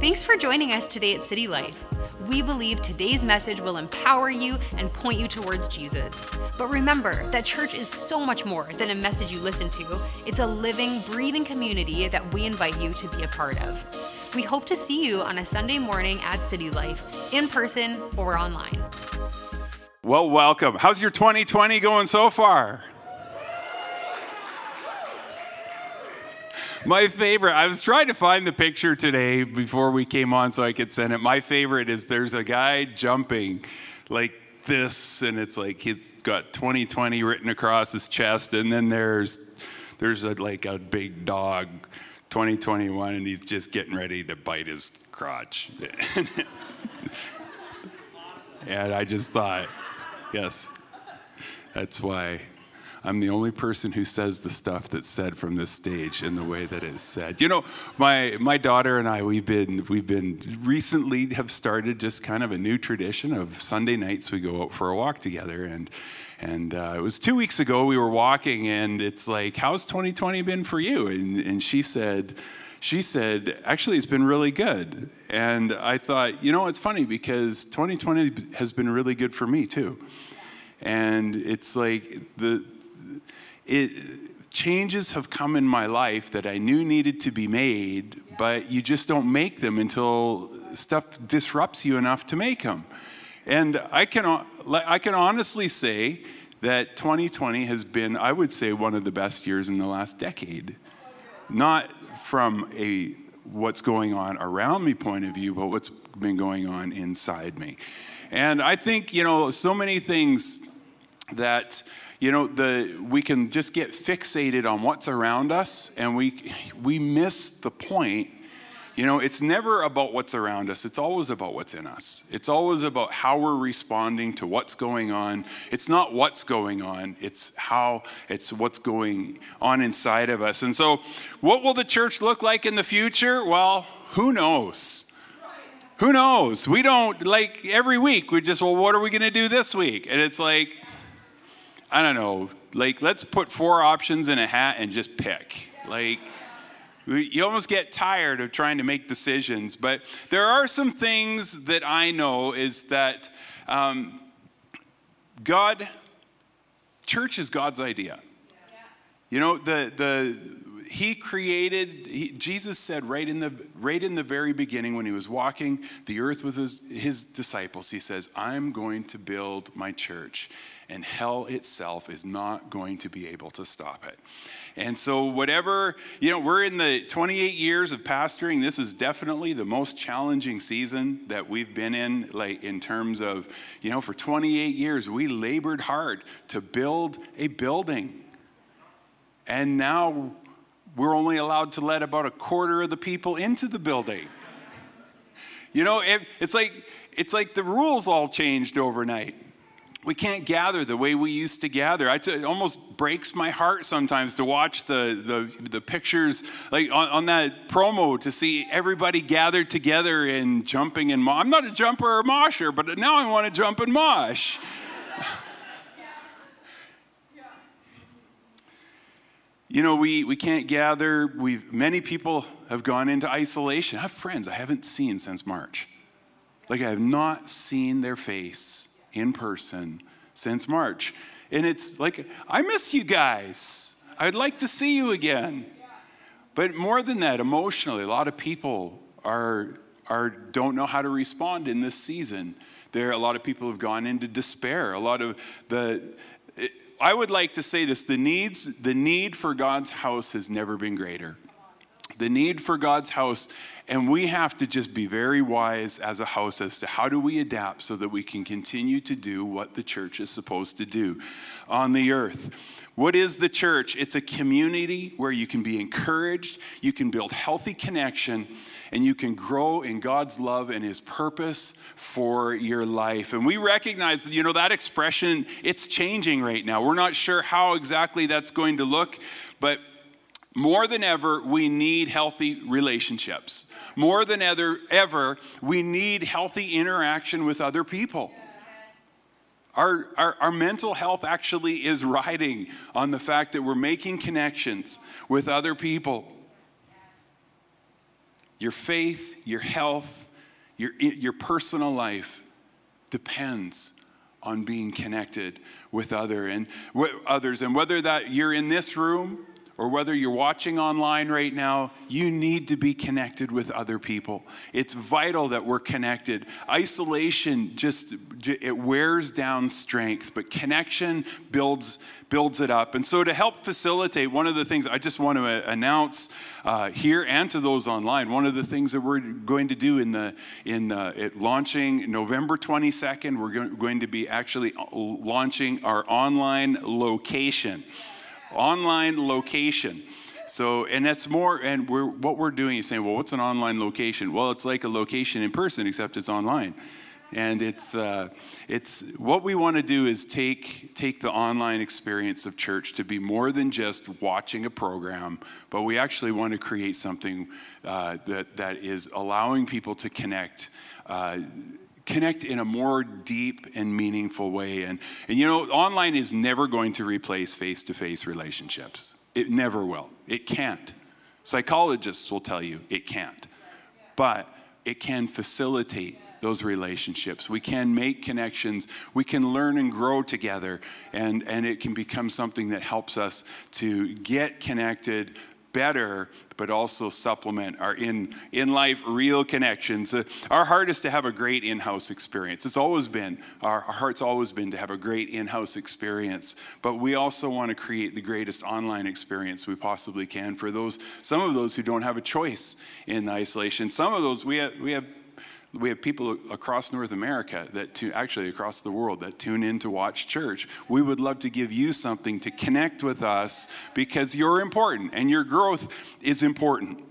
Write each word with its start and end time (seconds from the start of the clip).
Thanks 0.00 0.24
for 0.24 0.34
joining 0.34 0.72
us 0.72 0.86
today 0.86 1.14
at 1.14 1.22
City 1.22 1.46
Life. 1.46 1.84
We 2.26 2.40
believe 2.40 2.80
today's 2.80 3.22
message 3.22 3.60
will 3.60 3.76
empower 3.76 4.30
you 4.30 4.56
and 4.78 4.90
point 4.90 5.20
you 5.20 5.28
towards 5.28 5.68
Jesus. 5.68 6.18
But 6.56 6.68
remember 6.70 7.28
that 7.28 7.44
church 7.44 7.74
is 7.74 7.86
so 7.86 8.24
much 8.24 8.46
more 8.46 8.66
than 8.78 8.88
a 8.88 8.94
message 8.94 9.30
you 9.30 9.40
listen 9.40 9.68
to, 9.68 10.00
it's 10.26 10.38
a 10.38 10.46
living, 10.46 11.02
breathing 11.10 11.44
community 11.44 12.08
that 12.08 12.32
we 12.32 12.46
invite 12.46 12.80
you 12.80 12.94
to 12.94 13.08
be 13.08 13.24
a 13.24 13.28
part 13.28 13.60
of. 13.60 14.34
We 14.34 14.40
hope 14.40 14.64
to 14.68 14.74
see 14.74 15.04
you 15.04 15.20
on 15.20 15.36
a 15.36 15.44
Sunday 15.44 15.76
morning 15.76 16.18
at 16.22 16.40
City 16.40 16.70
Life, 16.70 17.34
in 17.34 17.46
person 17.46 18.00
or 18.16 18.38
online. 18.38 18.82
Well, 20.02 20.30
welcome. 20.30 20.76
How's 20.78 21.02
your 21.02 21.10
2020 21.10 21.78
going 21.78 22.06
so 22.06 22.30
far? 22.30 22.84
My 26.90 27.06
favorite, 27.06 27.52
I 27.52 27.68
was 27.68 27.82
trying 27.82 28.08
to 28.08 28.14
find 28.14 28.44
the 28.44 28.52
picture 28.52 28.96
today 28.96 29.44
before 29.44 29.92
we 29.92 30.04
came 30.04 30.34
on 30.34 30.50
so 30.50 30.64
I 30.64 30.72
could 30.72 30.92
send 30.92 31.12
it. 31.12 31.18
My 31.18 31.38
favorite 31.38 31.88
is 31.88 32.06
there's 32.06 32.34
a 32.34 32.42
guy 32.42 32.84
jumping 32.84 33.64
like 34.08 34.32
this, 34.66 35.22
and 35.22 35.38
it's 35.38 35.56
like 35.56 35.80
he's 35.80 36.10
got 36.24 36.52
2020 36.52 37.22
written 37.22 37.48
across 37.48 37.92
his 37.92 38.08
chest, 38.08 38.54
and 38.54 38.72
then 38.72 38.88
there's 38.88 39.38
there's 39.98 40.24
a, 40.24 40.30
like 40.30 40.64
a 40.64 40.78
big 40.78 41.24
dog, 41.24 41.68
2021, 42.30 43.14
and 43.14 43.24
he's 43.24 43.40
just 43.40 43.70
getting 43.70 43.94
ready 43.94 44.24
to 44.24 44.34
bite 44.34 44.66
his 44.66 44.90
crotch. 45.12 45.70
and 48.66 48.92
I 48.92 49.04
just 49.04 49.30
thought, 49.30 49.68
yes, 50.34 50.68
that's 51.72 52.00
why 52.00 52.40
I'm 53.02 53.20
the 53.20 53.30
only 53.30 53.50
person 53.50 53.92
who 53.92 54.04
says 54.04 54.40
the 54.40 54.50
stuff 54.50 54.88
that's 54.90 55.06
said 55.06 55.38
from 55.38 55.56
this 55.56 55.70
stage 55.70 56.22
in 56.22 56.34
the 56.34 56.44
way 56.44 56.66
that 56.66 56.84
it's 56.84 57.02
said. 57.02 57.40
You 57.40 57.48
know, 57.48 57.64
my 57.96 58.36
my 58.38 58.58
daughter 58.58 58.98
and 58.98 59.08
I 59.08 59.22
we've 59.22 59.46
been 59.46 59.86
we've 59.88 60.06
been 60.06 60.40
recently 60.60 61.32
have 61.34 61.50
started 61.50 61.98
just 61.98 62.22
kind 62.22 62.42
of 62.42 62.52
a 62.52 62.58
new 62.58 62.76
tradition 62.76 63.32
of 63.32 63.62
Sunday 63.62 63.96
nights 63.96 64.30
we 64.30 64.40
go 64.40 64.62
out 64.62 64.72
for 64.72 64.90
a 64.90 64.96
walk 64.96 65.18
together. 65.18 65.64
And 65.64 65.88
and 66.40 66.74
uh, 66.74 66.94
it 66.96 67.00
was 67.00 67.18
two 67.18 67.34
weeks 67.34 67.58
ago 67.58 67.86
we 67.86 67.96
were 67.96 68.10
walking 68.10 68.68
and 68.68 69.00
it's 69.00 69.26
like 69.26 69.56
how's 69.56 69.84
2020 69.86 70.42
been 70.42 70.62
for 70.62 70.78
you? 70.78 71.06
And 71.06 71.38
and 71.38 71.62
she 71.62 71.80
said 71.80 72.34
she 72.80 73.00
said 73.00 73.58
actually 73.64 73.96
it's 73.96 74.04
been 74.04 74.24
really 74.24 74.50
good. 74.50 75.08
And 75.30 75.72
I 75.72 75.96
thought 75.96 76.44
you 76.44 76.52
know 76.52 76.66
it's 76.66 76.78
funny 76.78 77.06
because 77.06 77.64
2020 77.64 78.56
has 78.56 78.72
been 78.72 78.90
really 78.90 79.14
good 79.14 79.34
for 79.34 79.46
me 79.46 79.66
too. 79.66 79.98
And 80.82 81.34
it's 81.34 81.76
like 81.76 82.22
the 82.36 82.64
it, 83.70 84.50
changes 84.50 85.12
have 85.12 85.30
come 85.30 85.54
in 85.54 85.64
my 85.64 85.86
life 85.86 86.30
that 86.32 86.44
I 86.44 86.58
knew 86.58 86.84
needed 86.84 87.20
to 87.20 87.30
be 87.30 87.46
made, 87.46 88.20
but 88.36 88.70
you 88.70 88.82
just 88.82 89.06
don't 89.06 89.30
make 89.30 89.60
them 89.60 89.78
until 89.78 90.50
stuff 90.74 91.04
disrupts 91.26 91.84
you 91.84 91.96
enough 91.96 92.26
to 92.26 92.36
make 92.36 92.64
them. 92.64 92.84
And 93.46 93.80
I 93.92 94.06
can, 94.06 94.44
I 94.68 94.98
can 94.98 95.14
honestly 95.14 95.68
say 95.68 96.22
that 96.60 96.96
2020 96.96 97.64
has 97.66 97.84
been, 97.84 98.16
I 98.16 98.32
would 98.32 98.52
say, 98.52 98.72
one 98.72 98.94
of 98.94 99.04
the 99.04 99.12
best 99.12 99.46
years 99.46 99.68
in 99.68 99.78
the 99.78 99.86
last 99.86 100.18
decade. 100.18 100.76
Not 101.48 101.90
from 102.18 102.70
a 102.76 103.14
what's 103.44 103.80
going 103.80 104.14
on 104.14 104.36
around 104.38 104.84
me 104.84 104.94
point 104.94 105.24
of 105.24 105.34
view, 105.34 105.54
but 105.54 105.68
what's 105.68 105.88
been 106.18 106.36
going 106.36 106.66
on 106.68 106.92
inside 106.92 107.58
me. 107.58 107.76
And 108.30 108.60
I 108.60 108.76
think, 108.76 109.14
you 109.14 109.24
know, 109.24 109.50
so 109.50 109.72
many 109.74 110.00
things 110.00 110.58
that 111.32 111.82
you 112.20 112.30
know, 112.30 112.46
the, 112.46 112.98
we 113.08 113.22
can 113.22 113.50
just 113.50 113.72
get 113.72 113.92
fixated 113.92 114.70
on 114.70 114.82
what's 114.82 115.08
around 115.08 115.50
us 115.50 115.90
and 115.96 116.14
we, 116.14 116.52
we 116.82 116.98
miss 116.98 117.48
the 117.48 117.70
point. 117.70 118.30
You 118.94 119.06
know, 119.06 119.20
it's 119.20 119.40
never 119.40 119.80
about 119.82 120.12
what's 120.12 120.34
around 120.34 120.68
us, 120.68 120.84
it's 120.84 120.98
always 120.98 121.30
about 121.30 121.54
what's 121.54 121.72
in 121.72 121.86
us. 121.86 122.24
It's 122.30 122.50
always 122.50 122.82
about 122.82 123.12
how 123.12 123.38
we're 123.38 123.56
responding 123.56 124.34
to 124.34 124.46
what's 124.46 124.74
going 124.74 125.10
on. 125.10 125.46
It's 125.70 125.88
not 125.88 126.12
what's 126.12 126.44
going 126.44 126.82
on, 126.82 127.16
it's 127.22 127.56
how, 127.56 128.02
it's 128.28 128.52
what's 128.52 128.78
going 128.78 129.38
on 129.62 129.80
inside 129.80 130.28
of 130.28 130.42
us. 130.42 130.62
And 130.62 130.76
so, 130.76 131.00
what 131.40 131.62
will 131.62 131.72
the 131.72 131.84
church 131.84 132.20
look 132.20 132.42
like 132.42 132.66
in 132.66 132.74
the 132.74 132.84
future? 132.84 133.42
Well, 133.42 133.86
who 134.10 134.34
knows? 134.34 135.06
Who 135.98 136.12
knows? 136.12 136.68
We 136.68 136.82
don't, 136.82 137.24
like, 137.24 137.64
every 137.64 137.98
week, 137.98 138.30
we 138.30 138.42
just, 138.42 138.60
well, 138.60 138.76
what 138.76 138.94
are 138.94 139.00
we 139.00 139.08
going 139.08 139.22
to 139.22 139.30
do 139.30 139.48
this 139.48 139.74
week? 139.74 140.06
And 140.10 140.20
it's 140.20 140.38
like, 140.38 140.76
I 141.92 142.02
don't 142.02 142.14
know, 142.14 142.50
like 142.74 143.02
let's 143.02 143.24
put 143.24 143.50
four 143.50 143.82
options 143.82 144.28
in 144.28 144.38
a 144.38 144.46
hat 144.46 144.76
and 144.78 144.92
just 144.92 145.16
pick. 145.16 145.70
Like, 145.88 146.20
you 147.06 147.44
almost 147.44 147.68
get 147.68 147.90
tired 147.90 148.40
of 148.40 148.52
trying 148.52 148.78
to 148.78 148.84
make 148.84 149.08
decisions. 149.08 149.74
But 149.74 150.02
there 150.30 150.46
are 150.46 150.68
some 150.68 150.92
things 150.92 151.64
that 151.64 151.82
I 151.84 152.12
know 152.12 152.52
is 152.52 152.84
that 152.84 153.30
um, 153.66 154.20
God, 155.42 155.88
church 157.06 157.38
is 157.38 157.50
God's 157.50 157.80
idea. 157.80 158.20
You 159.30 159.40
know, 159.40 159.58
the, 159.58 159.92
the, 159.96 160.38
he 160.90 161.14
created, 161.14 162.06
he, 162.06 162.32
Jesus 162.32 162.78
said 162.78 163.04
right 163.04 163.28
in, 163.28 163.38
the, 163.38 163.52
right 163.74 164.02
in 164.02 164.16
the 164.16 164.24
very 164.24 164.52
beginning 164.52 164.94
when 164.96 165.06
he 165.06 165.12
was 165.12 165.28
walking 165.28 165.80
the 166.06 166.20
earth 166.20 166.44
with 166.44 166.56
his, 166.56 166.80
his 166.90 167.24
disciples, 167.24 167.90
he 167.90 168.00
says, 168.00 168.28
I'm 168.34 168.72
going 168.72 169.04
to 169.04 169.18
build 169.18 169.74
my 169.74 169.92
church 169.92 170.50
and 170.90 171.04
hell 171.04 171.46
itself 171.46 172.10
is 172.10 172.24
not 172.24 172.68
going 172.68 172.98
to 172.98 173.08
be 173.08 173.28
able 173.28 173.50
to 173.52 173.64
stop 173.64 174.04
it. 174.06 174.18
And 174.76 174.98
so, 174.98 175.24
whatever, 175.24 175.94
you 176.18 176.30
know, 176.30 176.38
we're 176.40 176.64
in 176.64 176.76
the 176.78 177.02
28 177.06 177.54
years 177.54 177.92
of 177.92 178.02
pastoring. 178.02 178.60
This 178.60 178.78
is 178.78 178.92
definitely 178.92 179.52
the 179.52 179.64
most 179.64 179.96
challenging 179.96 180.58
season 180.58 181.20
that 181.28 181.48
we've 181.48 181.72
been 181.74 181.94
in, 181.94 182.28
like 182.32 182.64
in 182.64 182.80
terms 182.80 183.20
of, 183.20 183.48
you 183.80 183.90
know, 183.90 184.00
for 184.00 184.12
28 184.12 184.74
years, 184.74 185.08
we 185.08 185.28
labored 185.28 185.82
hard 185.82 186.24
to 186.48 186.60
build 186.60 187.18
a 187.38 187.46
building. 187.46 188.24
And 189.46 189.76
now 189.76 190.32
we're 190.96 191.16
only 191.16 191.36
allowed 191.36 191.72
to 191.72 191.80
let 191.82 192.02
about 192.02 192.26
a 192.26 192.30
quarter 192.30 192.82
of 192.82 192.90
the 192.90 192.96
people 192.96 193.36
into 193.36 193.68
the 193.68 193.78
building. 193.78 194.26
You 195.72 195.84
know, 195.84 196.00
it, 196.00 196.22
it's 196.40 196.52
like 196.52 196.72
it's 197.12 197.32
like 197.32 197.54
the 197.54 197.62
rules 197.62 198.08
all 198.08 198.28
changed 198.28 198.76
overnight 198.76 199.49
we 200.04 200.14
can't 200.14 200.46
gather 200.46 200.84
the 200.84 200.96
way 200.96 201.14
we 201.14 201.30
used 201.30 201.60
to 201.60 201.68
gather. 201.68 202.08
it 202.08 202.44
almost 202.44 202.78
breaks 202.96 203.34
my 203.34 203.50
heart 203.50 203.84
sometimes 203.84 204.36
to 204.36 204.44
watch 204.44 204.84
the, 204.84 205.20
the, 205.24 205.68
the 205.68 205.80
pictures 205.80 206.42
like 206.70 206.90
on, 206.90 207.08
on, 207.08 207.26
that 207.26 207.68
promo 207.68 208.18
to 208.20 208.32
see 208.32 208.66
everybody 208.70 209.20
gathered 209.20 209.68
together 209.68 210.26
and 210.26 210.66
jumping 210.66 211.12
and 211.12 211.22
mosh. 211.22 211.40
I'm 211.40 211.50
not 211.50 211.66
a 211.66 211.70
jumper 211.70 212.06
or 212.06 212.20
a 212.20 212.24
mosher, 212.24 212.72
but 212.72 212.96
now 212.96 213.16
I 213.16 213.30
want 213.30 213.46
to 213.46 213.52
jump 213.52 213.80
and 213.80 213.92
mosh. 213.92 214.58
You 219.72 219.84
know, 219.84 219.94
we, 219.94 220.24
we 220.24 220.34
can't 220.34 220.66
gather. 220.66 221.28
We've, 221.28 221.72
many 221.72 222.00
people 222.00 222.44
have 222.68 222.82
gone 222.82 223.08
into 223.08 223.30
isolation. 223.30 224.00
I 224.00 224.02
have 224.02 224.10
friends 224.10 224.48
I 224.48 224.54
haven't 224.54 224.84
seen 224.84 225.20
since 225.20 225.46
March. 225.46 225.88
Like, 226.68 226.80
I 226.80 226.90
have 226.90 226.98
not 226.98 227.48
seen 227.48 228.00
their 228.00 228.16
face 228.16 228.89
in 229.12 229.32
person 229.32 230.02
since 230.34 230.68
March. 230.68 231.14
And 231.50 231.66
it's 231.66 231.98
like, 231.98 232.26
I 232.48 232.62
miss 232.62 232.94
you 232.94 233.04
guys. 233.04 233.96
I'd 234.18 234.34
like 234.34 234.58
to 234.58 234.68
see 234.68 234.96
you 234.96 235.10
again. 235.10 235.66
But 236.54 236.74
more 236.74 237.02
than 237.02 237.20
that, 237.20 237.40
emotionally, 237.40 238.04
a 238.04 238.08
lot 238.08 238.28
of 238.28 238.36
people 238.36 239.00
are, 239.24 239.74
are, 240.08 240.30
don't 240.30 240.74
know 240.74 240.86
how 240.86 241.02
to 241.02 241.08
respond 241.08 241.68
in 241.68 241.80
this 241.80 241.94
season. 241.94 242.54
There, 242.92 243.12
a 243.12 243.16
lot 243.16 243.36
of 243.36 243.42
people 243.42 243.68
have 243.68 243.78
gone 243.78 244.06
into 244.06 244.26
despair. 244.26 244.92
A 244.92 244.98
lot 244.98 245.22
of 245.22 245.38
the, 245.68 246.02
I 247.00 247.14
would 247.14 247.30
like 247.30 247.52
to 247.54 247.62
say 247.62 247.84
this: 247.84 248.04
the 248.04 248.16
needs, 248.16 248.68
the 248.80 248.94
need 248.94 249.36
for 249.36 249.54
God's 249.54 249.90
house 249.90 250.32
has 250.32 250.50
never 250.50 250.76
been 250.76 250.96
greater. 250.96 251.38
The 252.20 252.28
need 252.28 252.60
for 252.60 252.78
God's 252.78 253.10
house 253.10 253.48
and 253.90 254.08
we 254.08 254.28
have 254.28 254.56
to 254.58 254.68
just 254.68 254.94
be 254.94 255.06
very 255.06 255.42
wise 255.42 255.98
as 255.98 256.20
a 256.20 256.24
house 256.24 256.60
as 256.60 256.78
to 256.78 256.86
how 256.86 257.08
do 257.08 257.18
we 257.18 257.40
adapt 257.40 257.82
so 257.82 257.96
that 257.96 258.10
we 258.10 258.22
can 258.22 258.44
continue 258.44 259.00
to 259.00 259.16
do 259.16 259.44
what 259.44 259.74
the 259.74 259.82
church 259.82 260.20
is 260.20 260.30
supposed 260.30 260.78
to 260.78 260.86
do 260.86 261.20
on 261.68 261.92
the 261.92 262.12
earth. 262.12 262.56
What 262.94 263.16
is 263.16 263.38
the 263.38 263.48
church? 263.48 263.96
It's 263.96 264.14
a 264.14 264.20
community 264.20 265.14
where 265.16 265.32
you 265.32 265.48
can 265.48 265.64
be 265.64 265.80
encouraged, 265.80 266.60
you 266.80 266.92
can 266.92 267.10
build 267.10 267.32
healthy 267.32 267.74
connection, 267.74 268.46
and 268.92 269.04
you 269.04 269.14
can 269.16 269.34
grow 269.34 269.82
in 269.82 269.98
God's 269.98 270.38
love 270.38 270.70
and 270.70 270.84
His 270.84 271.00
purpose 271.00 271.72
for 271.96 272.54
your 272.54 272.86
life. 272.86 273.32
And 273.32 273.44
we 273.44 273.56
recognize 273.56 274.22
that, 274.22 274.32
you 274.32 274.44
know, 274.44 274.52
that 274.52 274.70
expression, 274.70 275.46
it's 275.64 275.88
changing 275.88 276.42
right 276.42 276.64
now. 276.64 276.80
We're 276.80 276.94
not 276.94 277.16
sure 277.16 277.42
how 277.42 277.74
exactly 277.74 278.26
that's 278.26 278.52
going 278.52 278.76
to 278.76 278.84
look, 278.84 279.18
but 279.58 279.80
more 280.54 280.86
than 280.88 281.04
ever, 281.04 281.40
we 281.42 281.68
need 281.68 282.08
healthy 282.08 282.60
relationships. 282.68 283.66
More 283.94 284.24
than 284.24 284.42
ever, 284.42 284.78
ever 284.90 285.38
we 285.62 285.82
need 285.82 286.24
healthy 286.24 286.74
interaction 286.74 287.44
with 287.44 287.60
other 287.60 287.84
people. 287.84 288.32
Our, 289.76 290.08
our, 290.16 290.36
our, 290.40 290.50
mental 290.50 290.94
health 290.94 291.22
actually 291.22 291.86
is 291.86 292.04
riding 292.04 292.66
on 292.92 293.12
the 293.12 293.20
fact 293.20 293.52
that 293.52 293.62
we're 293.62 293.76
making 293.76 294.18
connections 294.18 294.98
with 295.28 295.48
other 295.48 295.76
people. 295.76 296.26
Your 298.58 298.72
faith, 298.72 299.46
your 299.46 299.60
health, 299.60 300.26
your, 300.76 300.92
your 300.98 301.32
personal 301.32 301.94
life 301.94 302.42
depends 303.10 303.92
on 304.42 304.64
being 304.64 304.90
connected 304.90 305.60
with 305.92 306.12
other 306.12 306.48
and 306.48 306.66
others 307.26 307.62
and 307.62 307.72
whether 307.72 308.02
that 308.02 308.32
you're 308.32 308.52
in 308.52 308.68
this 308.68 308.96
room 308.96 309.46
or 309.80 309.88
whether 309.88 310.14
you're 310.14 310.30
watching 310.30 310.78
online 310.78 311.30
right 311.30 311.54
now, 311.54 311.90
you 312.06 312.30
need 312.30 312.68
to 312.68 312.76
be 312.76 312.92
connected 312.92 313.50
with 313.50 313.70
other 313.70 313.98
people. 313.98 314.42
It's 314.74 314.92
vital 314.92 315.48
that 315.48 315.64
we're 315.64 315.78
connected. 315.78 316.44
Isolation 316.68 317.74
just 317.76 318.12
it 318.46 318.76
wears 318.76 319.30
down 319.30 319.70
strength, 319.70 320.34
but 320.34 320.50
connection 320.50 321.24
builds 321.50 321.98
builds 322.28 322.60
it 322.60 322.70
up. 322.70 322.94
And 322.94 323.04
so, 323.04 323.24
to 323.24 323.32
help 323.32 323.62
facilitate, 323.62 324.30
one 324.30 324.46
of 324.46 324.54
the 324.54 324.66
things 324.66 324.86
I 324.86 324.98
just 324.98 325.18
want 325.18 325.38
to 325.38 325.46
uh, 325.46 325.62
announce 325.64 326.28
uh, 326.62 326.90
here 326.90 327.24
and 327.26 327.50
to 327.50 327.58
those 327.58 327.88
online, 327.88 328.30
one 328.30 328.44
of 328.44 328.54
the 328.54 328.62
things 328.62 328.92
that 328.92 329.00
we're 329.00 329.20
going 329.20 329.68
to 329.68 329.74
do 329.74 329.98
in 329.98 330.12
the 330.12 330.34
in 330.66 330.88
the, 330.88 331.32
launching 331.36 332.10
November 332.10 332.58
22nd, 332.58 333.40
we're 333.40 333.64
going 333.64 334.00
to 334.00 334.06
be 334.06 334.28
actually 334.28 334.74
uh, 334.76 334.84
launching 334.92 335.82
our 335.86 336.04
online 336.06 336.76
location 336.82 337.82
online 338.54 339.28
location. 339.28 340.02
So, 340.46 340.84
and 340.86 341.06
that's 341.06 341.28
more, 341.28 341.58
and 341.58 341.88
we're, 341.88 342.06
what 342.06 342.36
we're 342.36 342.50
doing 342.50 342.78
is 342.78 342.88
saying, 342.88 343.04
well, 343.04 343.14
what's 343.14 343.32
an 343.32 343.40
online 343.40 343.78
location? 343.78 344.32
Well, 344.32 344.50
it's 344.50 344.64
like 344.64 344.82
a 344.82 344.88
location 344.88 345.42
in 345.42 345.52
person, 345.52 345.86
except 345.86 346.16
it's 346.16 346.28
online. 346.28 346.74
And 347.32 347.62
it's, 347.62 347.94
uh, 347.94 348.28
it's 348.66 349.16
what 349.16 349.44
we 349.44 349.54
want 349.54 349.76
to 349.76 349.82
do 349.82 350.06
is 350.06 350.24
take, 350.24 350.96
take 350.96 351.20
the 351.20 351.30
online 351.30 351.80
experience 351.80 352.46
of 352.46 352.56
church 352.56 352.94
to 352.94 353.04
be 353.04 353.20
more 353.20 353.52
than 353.52 353.70
just 353.70 354.20
watching 354.20 354.66
a 354.66 354.70
program, 354.70 355.38
but 355.70 355.82
we 355.82 355.96
actually 355.96 356.32
want 356.32 356.52
to 356.52 356.58
create 356.58 356.96
something 356.96 357.48
uh, 357.84 358.16
that, 358.26 358.56
that 358.56 358.78
is 358.78 359.08
allowing 359.14 359.66
people 359.66 359.94
to 359.94 360.10
connect. 360.10 360.70
Uh, 361.06 361.38
connect 362.10 362.44
in 362.44 362.58
a 362.58 362.64
more 362.64 363.04
deep 363.04 363.66
and 363.74 363.96
meaningful 363.96 364.50
way. 364.50 364.82
And, 364.82 364.98
and 365.28 365.38
you 365.38 365.46
know, 365.46 365.64
online 365.70 366.14
is 366.14 366.32
never 366.32 366.66
going 366.66 366.92
to 366.94 367.04
replace 367.04 367.54
face 367.54 367.82
to 367.84 367.94
face 367.94 368.26
relationships. 368.26 369.14
It 369.34 369.50
never 369.50 369.84
will. 369.84 370.10
It 370.26 370.46
can't. 370.46 370.92
Psychologists 371.44 372.30
will 372.30 372.40
tell 372.40 372.62
you 372.62 372.80
it 372.90 373.06
can't. 373.06 373.46
But 374.16 374.48
it 374.84 375.00
can 375.00 375.28
facilitate 375.28 376.18
those 376.40 376.62
relationships. 376.62 377.48
We 377.48 377.60
can 377.60 377.94
make 377.94 378.22
connections. 378.22 378.88
We 379.14 379.24
can 379.24 379.52
learn 379.52 379.78
and 379.78 379.92
grow 379.92 380.22
together. 380.22 380.80
And, 381.12 381.46
and 381.46 381.64
it 381.66 381.80
can 381.80 381.94
become 381.94 382.30
something 382.30 382.70
that 382.70 382.82
helps 382.82 383.18
us 383.18 383.44
to 383.72 384.14
get 384.16 384.58
connected 384.58 385.36
better, 385.72 386.28
but 386.56 386.70
also 386.70 387.08
supplement 387.08 387.80
our 387.80 387.94
in, 387.94 388.34
in 388.52 388.72
life 388.72 389.02
real 389.06 389.44
connections. 389.44 390.12
Uh, 390.12 390.24
our 390.50 390.64
heart 390.64 390.90
is 390.90 391.00
to 391.00 391.10
have 391.10 391.24
a 391.24 391.32
great 391.32 391.64
in 391.64 391.80
house 391.80 392.10
experience. 392.10 392.66
It's 392.66 392.76
always 392.76 393.08
been, 393.08 393.38
our, 393.62 393.82
our 393.84 393.92
heart's 393.92 394.22
always 394.22 394.52
been 394.52 394.70
to 394.72 394.76
have 394.76 394.90
a 394.90 394.96
great 394.96 395.28
in 395.28 395.46
house 395.46 395.76
experience, 395.76 396.56
but 396.82 396.94
we 396.94 397.14
also 397.14 397.48
want 397.48 397.70
to 397.70 397.74
create 397.74 398.14
the 398.14 398.20
greatest 398.20 398.62
online 398.62 399.06
experience 399.06 399.66
we 399.66 399.74
possibly 399.74 400.26
can 400.26 400.54
for 400.54 400.70
those, 400.70 400.98
some 401.22 401.40
of 401.40 401.54
those 401.54 401.76
who 401.76 401.82
don't 401.82 402.02
have 402.02 402.16
a 402.16 402.20
choice 402.20 402.76
in 403.06 403.28
isolation. 403.28 403.88
Some 403.90 404.14
of 404.14 404.22
those, 404.22 404.44
we 404.44 404.56
have, 404.58 404.72
we 404.80 404.92
have 404.92 405.04
we 405.72 405.88
have 405.88 406.02
people 406.02 406.36
across 406.50 406.92
North 406.92 407.12
America 407.12 407.68
that 407.72 407.94
to 407.96 408.12
actually 408.12 408.48
across 408.48 408.80
the 408.80 408.90
world 408.90 409.20
that 409.20 409.38
tune 409.38 409.62
in 409.62 409.78
to 409.80 409.90
watch 409.90 410.26
church. 410.26 410.68
We 410.88 411.00
would 411.00 411.20
love 411.20 411.38
to 411.40 411.50
give 411.50 411.72
you 411.72 411.92
something 411.92 412.40
to 412.40 412.50
connect 412.50 413.04
with 413.04 413.22
us 413.22 413.68
because 413.94 414.34
you're 414.34 414.60
important 414.60 415.12
and 415.14 415.30
your 415.30 415.44
growth 415.44 415.88
is 416.20 416.42
important. 416.42 417.04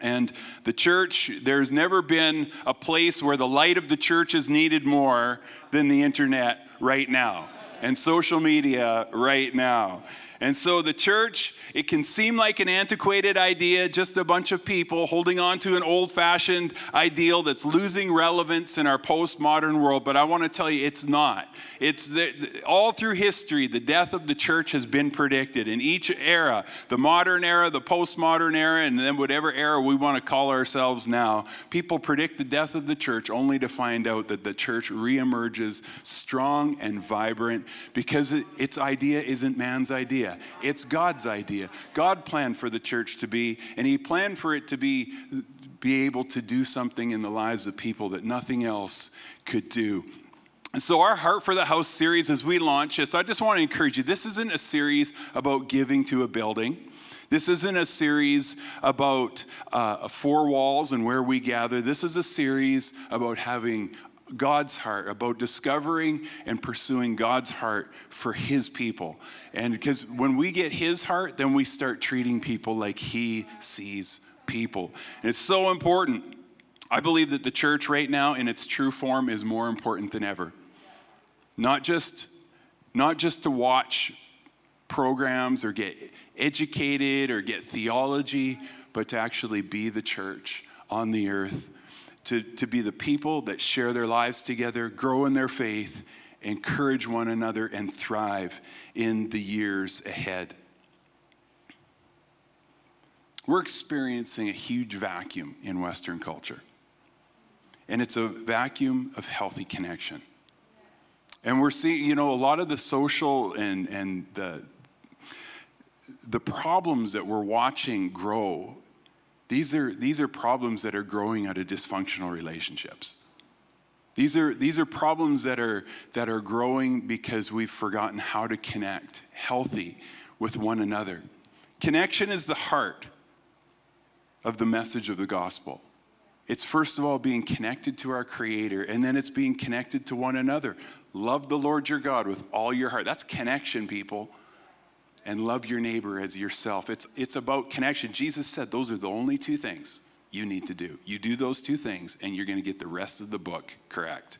And 0.00 0.32
the 0.64 0.72
church, 0.72 1.30
there's 1.42 1.70
never 1.70 2.02
been 2.02 2.50
a 2.66 2.74
place 2.74 3.22
where 3.22 3.36
the 3.36 3.46
light 3.46 3.78
of 3.78 3.86
the 3.86 3.96
church 3.96 4.34
is 4.34 4.50
needed 4.50 4.84
more 4.84 5.40
than 5.70 5.86
the 5.86 6.02
internet 6.02 6.66
right 6.80 7.08
now 7.08 7.48
and 7.82 7.98
social 7.98 8.40
media 8.40 9.06
right 9.12 9.54
now. 9.54 10.02
And 10.42 10.56
so 10.56 10.82
the 10.82 10.92
church, 10.92 11.54
it 11.72 11.86
can 11.86 12.02
seem 12.02 12.36
like 12.36 12.58
an 12.58 12.68
antiquated 12.68 13.36
idea, 13.36 13.88
just 13.88 14.16
a 14.16 14.24
bunch 14.24 14.50
of 14.50 14.64
people 14.64 15.06
holding 15.06 15.38
on 15.38 15.60
to 15.60 15.76
an 15.76 15.84
old 15.84 16.10
fashioned 16.10 16.74
ideal 16.92 17.44
that's 17.44 17.64
losing 17.64 18.12
relevance 18.12 18.76
in 18.76 18.88
our 18.88 18.98
postmodern 18.98 19.80
world. 19.80 20.02
But 20.02 20.16
I 20.16 20.24
want 20.24 20.42
to 20.42 20.48
tell 20.48 20.68
you, 20.68 20.84
it's 20.84 21.06
not. 21.06 21.46
It's 21.78 22.08
the, 22.08 22.60
all 22.66 22.90
through 22.90 23.14
history, 23.14 23.68
the 23.68 23.78
death 23.78 24.12
of 24.12 24.26
the 24.26 24.34
church 24.34 24.72
has 24.72 24.84
been 24.84 25.12
predicted. 25.12 25.68
In 25.68 25.80
each 25.80 26.10
era, 26.10 26.64
the 26.88 26.98
modern 26.98 27.44
era, 27.44 27.70
the 27.70 27.80
postmodern 27.80 28.56
era, 28.56 28.82
and 28.82 28.98
then 28.98 29.16
whatever 29.16 29.52
era 29.52 29.80
we 29.80 29.94
want 29.94 30.16
to 30.16 30.20
call 30.20 30.50
ourselves 30.50 31.06
now, 31.06 31.44
people 31.70 32.00
predict 32.00 32.38
the 32.38 32.44
death 32.44 32.74
of 32.74 32.88
the 32.88 32.96
church 32.96 33.30
only 33.30 33.60
to 33.60 33.68
find 33.68 34.08
out 34.08 34.26
that 34.26 34.42
the 34.42 34.54
church 34.54 34.90
reemerges 34.90 35.84
strong 36.02 36.76
and 36.80 37.00
vibrant 37.00 37.64
because 37.94 38.32
it, 38.32 38.44
its 38.58 38.76
idea 38.76 39.20
isn't 39.20 39.56
man's 39.56 39.92
idea 39.92 40.31
it's 40.62 40.84
God's 40.84 41.26
idea. 41.26 41.70
God 41.94 42.24
planned 42.24 42.56
for 42.56 42.70
the 42.70 42.78
church 42.78 43.18
to 43.18 43.26
be, 43.26 43.58
and 43.76 43.86
He 43.86 43.98
planned 43.98 44.38
for 44.38 44.54
it 44.54 44.68
to 44.68 44.76
be, 44.76 45.12
be 45.80 46.06
able 46.06 46.24
to 46.24 46.42
do 46.42 46.64
something 46.64 47.10
in 47.10 47.22
the 47.22 47.30
lives 47.30 47.66
of 47.66 47.76
people 47.76 48.10
that 48.10 48.24
nothing 48.24 48.64
else 48.64 49.10
could 49.44 49.68
do. 49.68 50.04
so, 50.76 51.00
our 51.00 51.16
Heart 51.16 51.42
for 51.42 51.54
the 51.54 51.64
House 51.64 51.88
series, 51.88 52.30
as 52.30 52.44
we 52.44 52.58
launch 52.58 52.96
this, 52.96 53.14
I 53.14 53.22
just 53.22 53.40
want 53.40 53.58
to 53.58 53.62
encourage 53.62 53.96
you 53.96 54.02
this 54.02 54.26
isn't 54.26 54.52
a 54.52 54.58
series 54.58 55.12
about 55.34 55.68
giving 55.68 56.04
to 56.06 56.22
a 56.22 56.28
building. 56.28 56.88
This 57.32 57.48
isn't 57.48 57.76
a 57.78 57.86
series 57.86 58.58
about 58.82 59.46
uh, 59.72 60.06
four 60.08 60.48
walls 60.48 60.92
and 60.92 61.02
where 61.02 61.22
we 61.22 61.40
gather. 61.40 61.80
This 61.80 62.04
is 62.04 62.14
a 62.16 62.22
series 62.22 62.92
about 63.10 63.38
having 63.38 63.96
God's 64.36 64.78
heart, 64.78 65.08
about 65.08 65.38
discovering 65.38 66.26
and 66.46 66.62
pursuing 66.62 67.16
God's 67.16 67.50
heart 67.50 67.92
for 68.08 68.32
His 68.32 68.68
people. 68.68 69.18
And 69.52 69.72
because 69.72 70.06
when 70.06 70.36
we 70.36 70.52
get 70.52 70.72
His 70.72 71.04
heart, 71.04 71.36
then 71.36 71.54
we 71.54 71.64
start 71.64 72.00
treating 72.00 72.40
people 72.40 72.76
like 72.76 72.98
He 72.98 73.46
sees 73.60 74.20
people. 74.46 74.90
And 75.22 75.30
it's 75.30 75.38
so 75.38 75.70
important. 75.70 76.24
I 76.90 77.00
believe 77.00 77.30
that 77.30 77.42
the 77.42 77.50
church 77.50 77.88
right 77.88 78.08
now, 78.08 78.34
in 78.34 78.48
its 78.48 78.66
true 78.66 78.90
form, 78.90 79.28
is 79.28 79.44
more 79.44 79.68
important 79.68 80.12
than 80.12 80.22
ever. 80.22 80.52
Not 81.56 81.82
just, 81.82 82.28
not 82.94 83.18
just 83.18 83.42
to 83.44 83.50
watch 83.50 84.12
programs 84.88 85.64
or 85.64 85.72
get 85.72 85.96
educated 86.36 87.30
or 87.30 87.40
get 87.40 87.64
theology, 87.64 88.58
but 88.92 89.08
to 89.08 89.18
actually 89.18 89.62
be 89.62 89.88
the 89.88 90.02
church 90.02 90.64
on 90.90 91.10
the 91.10 91.30
earth 91.30 91.70
to, 92.24 92.42
to 92.42 92.66
be 92.66 92.80
the 92.80 92.92
people 92.92 93.42
that 93.42 93.60
share 93.60 93.92
their 93.92 94.06
lives 94.06 94.42
together, 94.42 94.88
grow 94.88 95.24
in 95.24 95.34
their 95.34 95.48
faith, 95.48 96.04
encourage 96.40 97.08
one 97.08 97.28
another, 97.28 97.66
and 97.66 97.92
thrive 97.92 98.60
in 98.94 99.30
the 99.30 99.40
years 99.40 100.02
ahead. 100.06 100.54
We're 103.46 103.60
experiencing 103.60 104.48
a 104.48 104.52
huge 104.52 104.94
vacuum 104.94 105.56
in 105.62 105.80
Western 105.80 106.20
culture, 106.20 106.62
and 107.88 108.00
it's 108.00 108.16
a 108.16 108.28
vacuum 108.28 109.12
of 109.16 109.26
healthy 109.26 109.64
connection. 109.64 110.22
And 111.44 111.60
we're 111.60 111.72
seeing, 111.72 112.04
you 112.04 112.14
know, 112.14 112.32
a 112.32 112.36
lot 112.36 112.60
of 112.60 112.68
the 112.68 112.76
social 112.76 113.54
and, 113.54 113.88
and 113.88 114.26
the, 114.34 114.62
the 116.24 116.38
problems 116.38 117.14
that 117.14 117.26
we're 117.26 117.40
watching 117.40 118.10
grow 118.10 118.76
these 119.52 119.74
are, 119.74 119.94
these 119.94 120.18
are 120.18 120.28
problems 120.28 120.80
that 120.80 120.94
are 120.94 121.02
growing 121.02 121.46
out 121.46 121.58
of 121.58 121.66
dysfunctional 121.66 122.30
relationships. 122.30 123.16
These 124.14 124.34
are, 124.34 124.54
these 124.54 124.78
are 124.78 124.86
problems 124.86 125.42
that 125.42 125.60
are, 125.60 125.84
that 126.14 126.30
are 126.30 126.40
growing 126.40 127.06
because 127.06 127.52
we've 127.52 127.70
forgotten 127.70 128.18
how 128.18 128.46
to 128.46 128.56
connect 128.56 129.20
healthy 129.32 129.98
with 130.38 130.56
one 130.56 130.80
another. 130.80 131.22
Connection 131.82 132.30
is 132.30 132.46
the 132.46 132.54
heart 132.54 133.08
of 134.42 134.56
the 134.56 134.64
message 134.64 135.10
of 135.10 135.18
the 135.18 135.26
gospel. 135.26 135.82
It's 136.48 136.64
first 136.64 136.98
of 136.98 137.04
all 137.04 137.18
being 137.18 137.42
connected 137.42 137.98
to 137.98 138.10
our 138.10 138.24
Creator, 138.24 138.84
and 138.84 139.04
then 139.04 139.16
it's 139.18 139.30
being 139.30 139.54
connected 139.54 140.06
to 140.06 140.16
one 140.16 140.36
another. 140.36 140.78
Love 141.12 141.50
the 141.50 141.58
Lord 141.58 141.90
your 141.90 141.98
God 141.98 142.26
with 142.26 142.42
all 142.52 142.72
your 142.72 142.88
heart. 142.88 143.04
That's 143.04 143.22
connection, 143.22 143.86
people 143.86 144.30
and 145.24 145.40
love 145.40 145.66
your 145.66 145.80
neighbor 145.80 146.20
as 146.20 146.36
yourself. 146.36 146.90
It's, 146.90 147.06
it's 147.16 147.36
about 147.36 147.70
connection. 147.70 148.12
Jesus 148.12 148.46
said 148.46 148.70
those 148.70 148.90
are 148.90 148.96
the 148.96 149.08
only 149.08 149.38
two 149.38 149.56
things 149.56 150.02
you 150.30 150.46
need 150.46 150.66
to 150.66 150.74
do. 150.74 150.98
You 151.04 151.18
do 151.18 151.36
those 151.36 151.60
two 151.60 151.76
things, 151.76 152.16
and 152.20 152.34
you're 152.34 152.46
going 152.46 152.58
to 152.58 152.64
get 152.64 152.78
the 152.78 152.86
rest 152.86 153.20
of 153.20 153.30
the 153.30 153.38
book 153.38 153.74
correct. 153.88 154.38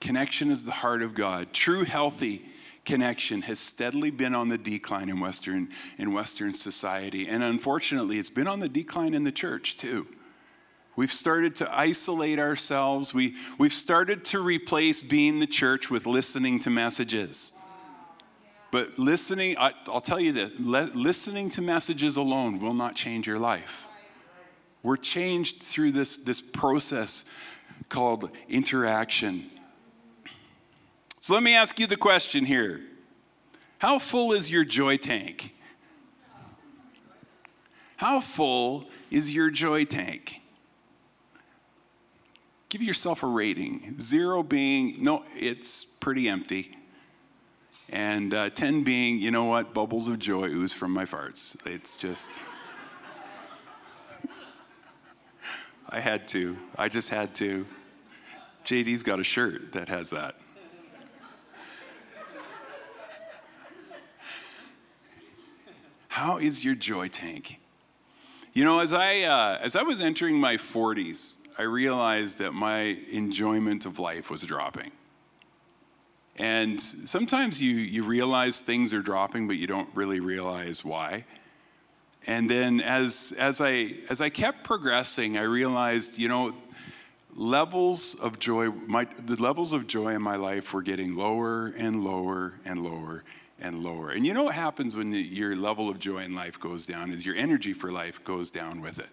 Connection 0.00 0.50
is 0.50 0.64
the 0.64 0.72
heart 0.72 1.02
of 1.02 1.14
God. 1.14 1.52
True, 1.52 1.84
healthy 1.84 2.44
connection 2.84 3.42
has 3.42 3.60
steadily 3.60 4.10
been 4.10 4.34
on 4.34 4.48
the 4.48 4.58
decline 4.58 5.08
in 5.08 5.20
Western, 5.20 5.68
in 5.98 6.12
Western 6.12 6.52
society. 6.52 7.28
And 7.28 7.42
unfortunately, 7.42 8.18
it's 8.18 8.30
been 8.30 8.48
on 8.48 8.60
the 8.60 8.68
decline 8.68 9.14
in 9.14 9.24
the 9.24 9.32
church 9.32 9.76
too. 9.76 10.06
We've 10.94 11.12
started 11.12 11.56
to 11.56 11.74
isolate 11.74 12.38
ourselves. 12.38 13.14
We, 13.14 13.34
we've 13.58 13.72
started 13.72 14.24
to 14.26 14.40
replace 14.40 15.00
being 15.00 15.40
the 15.40 15.46
church 15.46 15.90
with 15.90 16.06
listening 16.06 16.60
to 16.60 16.70
messages. 16.70 17.52
But 18.70 18.98
listening, 18.98 19.56
I, 19.58 19.72
will 19.86 20.00
tell 20.00 20.20
you 20.20 20.32
this 20.32 20.52
listening 20.58 21.50
to 21.50 21.62
messages 21.62 22.16
alone 22.16 22.58
will 22.60 22.74
not 22.74 22.94
change 22.94 23.26
your 23.26 23.38
life. 23.38 23.88
We're 24.82 24.96
changed 24.96 25.62
through 25.62 25.92
this, 25.92 26.16
this 26.18 26.40
process 26.40 27.24
called 27.88 28.30
interaction. 28.48 29.50
So 31.20 31.34
let 31.34 31.42
me 31.42 31.54
ask 31.54 31.78
you 31.78 31.86
the 31.86 31.96
question 31.96 32.44
here 32.44 32.80
How 33.78 33.98
full 33.98 34.32
is 34.32 34.50
your 34.50 34.64
joy 34.64 34.96
tank? 34.96 35.54
How 37.96 38.20
full 38.20 38.90
is 39.10 39.32
your 39.32 39.50
joy 39.50 39.84
tank? 39.84 40.41
Give 42.72 42.80
yourself 42.80 43.22
a 43.22 43.26
rating. 43.26 43.96
Zero 44.00 44.42
being, 44.42 45.02
no, 45.02 45.24
it's 45.34 45.84
pretty 45.84 46.26
empty. 46.26 46.74
And 47.90 48.32
uh, 48.32 48.48
10 48.48 48.82
being, 48.82 49.18
you 49.18 49.30
know 49.30 49.44
what, 49.44 49.74
bubbles 49.74 50.08
of 50.08 50.18
joy 50.18 50.46
ooze 50.46 50.72
from 50.72 50.90
my 50.90 51.04
farts. 51.04 51.54
It's 51.66 51.98
just. 51.98 52.40
I 55.90 56.00
had 56.00 56.26
to. 56.28 56.56
I 56.78 56.88
just 56.88 57.10
had 57.10 57.34
to. 57.34 57.66
JD's 58.64 59.02
got 59.02 59.20
a 59.20 59.24
shirt 59.24 59.74
that 59.74 59.90
has 59.90 60.08
that. 60.08 60.36
How 66.08 66.38
is 66.38 66.64
your 66.64 66.74
joy 66.74 67.08
tank? 67.08 67.60
You 68.54 68.64
know, 68.64 68.80
as 68.80 68.94
I, 68.94 69.20
uh, 69.20 69.58
as 69.60 69.76
I 69.76 69.82
was 69.82 70.00
entering 70.00 70.40
my 70.40 70.54
40s, 70.54 71.36
I 71.58 71.62
realized 71.62 72.38
that 72.38 72.52
my 72.52 72.96
enjoyment 73.10 73.86
of 73.86 73.98
life 73.98 74.30
was 74.30 74.42
dropping. 74.42 74.90
And 76.36 76.80
sometimes 76.80 77.60
you, 77.60 77.74
you 77.74 78.04
realize 78.04 78.60
things 78.60 78.94
are 78.94 79.02
dropping, 79.02 79.46
but 79.46 79.56
you 79.56 79.66
don't 79.66 79.88
really 79.94 80.20
realize 80.20 80.84
why. 80.84 81.24
And 82.26 82.48
then 82.48 82.80
as, 82.80 83.34
as, 83.38 83.60
I, 83.60 83.94
as 84.08 84.20
I 84.20 84.30
kept 84.30 84.64
progressing, 84.64 85.36
I 85.36 85.42
realized, 85.42 86.18
you 86.18 86.28
know, 86.28 86.54
levels 87.34 88.14
of 88.14 88.38
joy, 88.38 88.70
my, 88.70 89.06
the 89.24 89.36
levels 89.36 89.72
of 89.72 89.86
joy 89.86 90.14
in 90.14 90.22
my 90.22 90.36
life 90.36 90.72
were 90.72 90.82
getting 90.82 91.16
lower 91.16 91.68
and 91.76 92.04
lower 92.04 92.54
and 92.64 92.82
lower 92.82 93.24
and 93.60 93.82
lower. 93.82 94.10
And 94.10 94.26
you 94.26 94.34
know 94.34 94.44
what 94.44 94.54
happens 94.54 94.96
when 94.96 95.10
the, 95.10 95.20
your 95.20 95.56
level 95.56 95.88
of 95.88 95.98
joy 95.98 96.18
in 96.18 96.34
life 96.34 96.58
goes 96.58 96.86
down 96.86 97.12
is 97.12 97.26
your 97.26 97.36
energy 97.36 97.72
for 97.72 97.90
life 97.90 98.22
goes 98.24 98.50
down 98.50 98.80
with 98.80 98.98
it. 98.98 99.08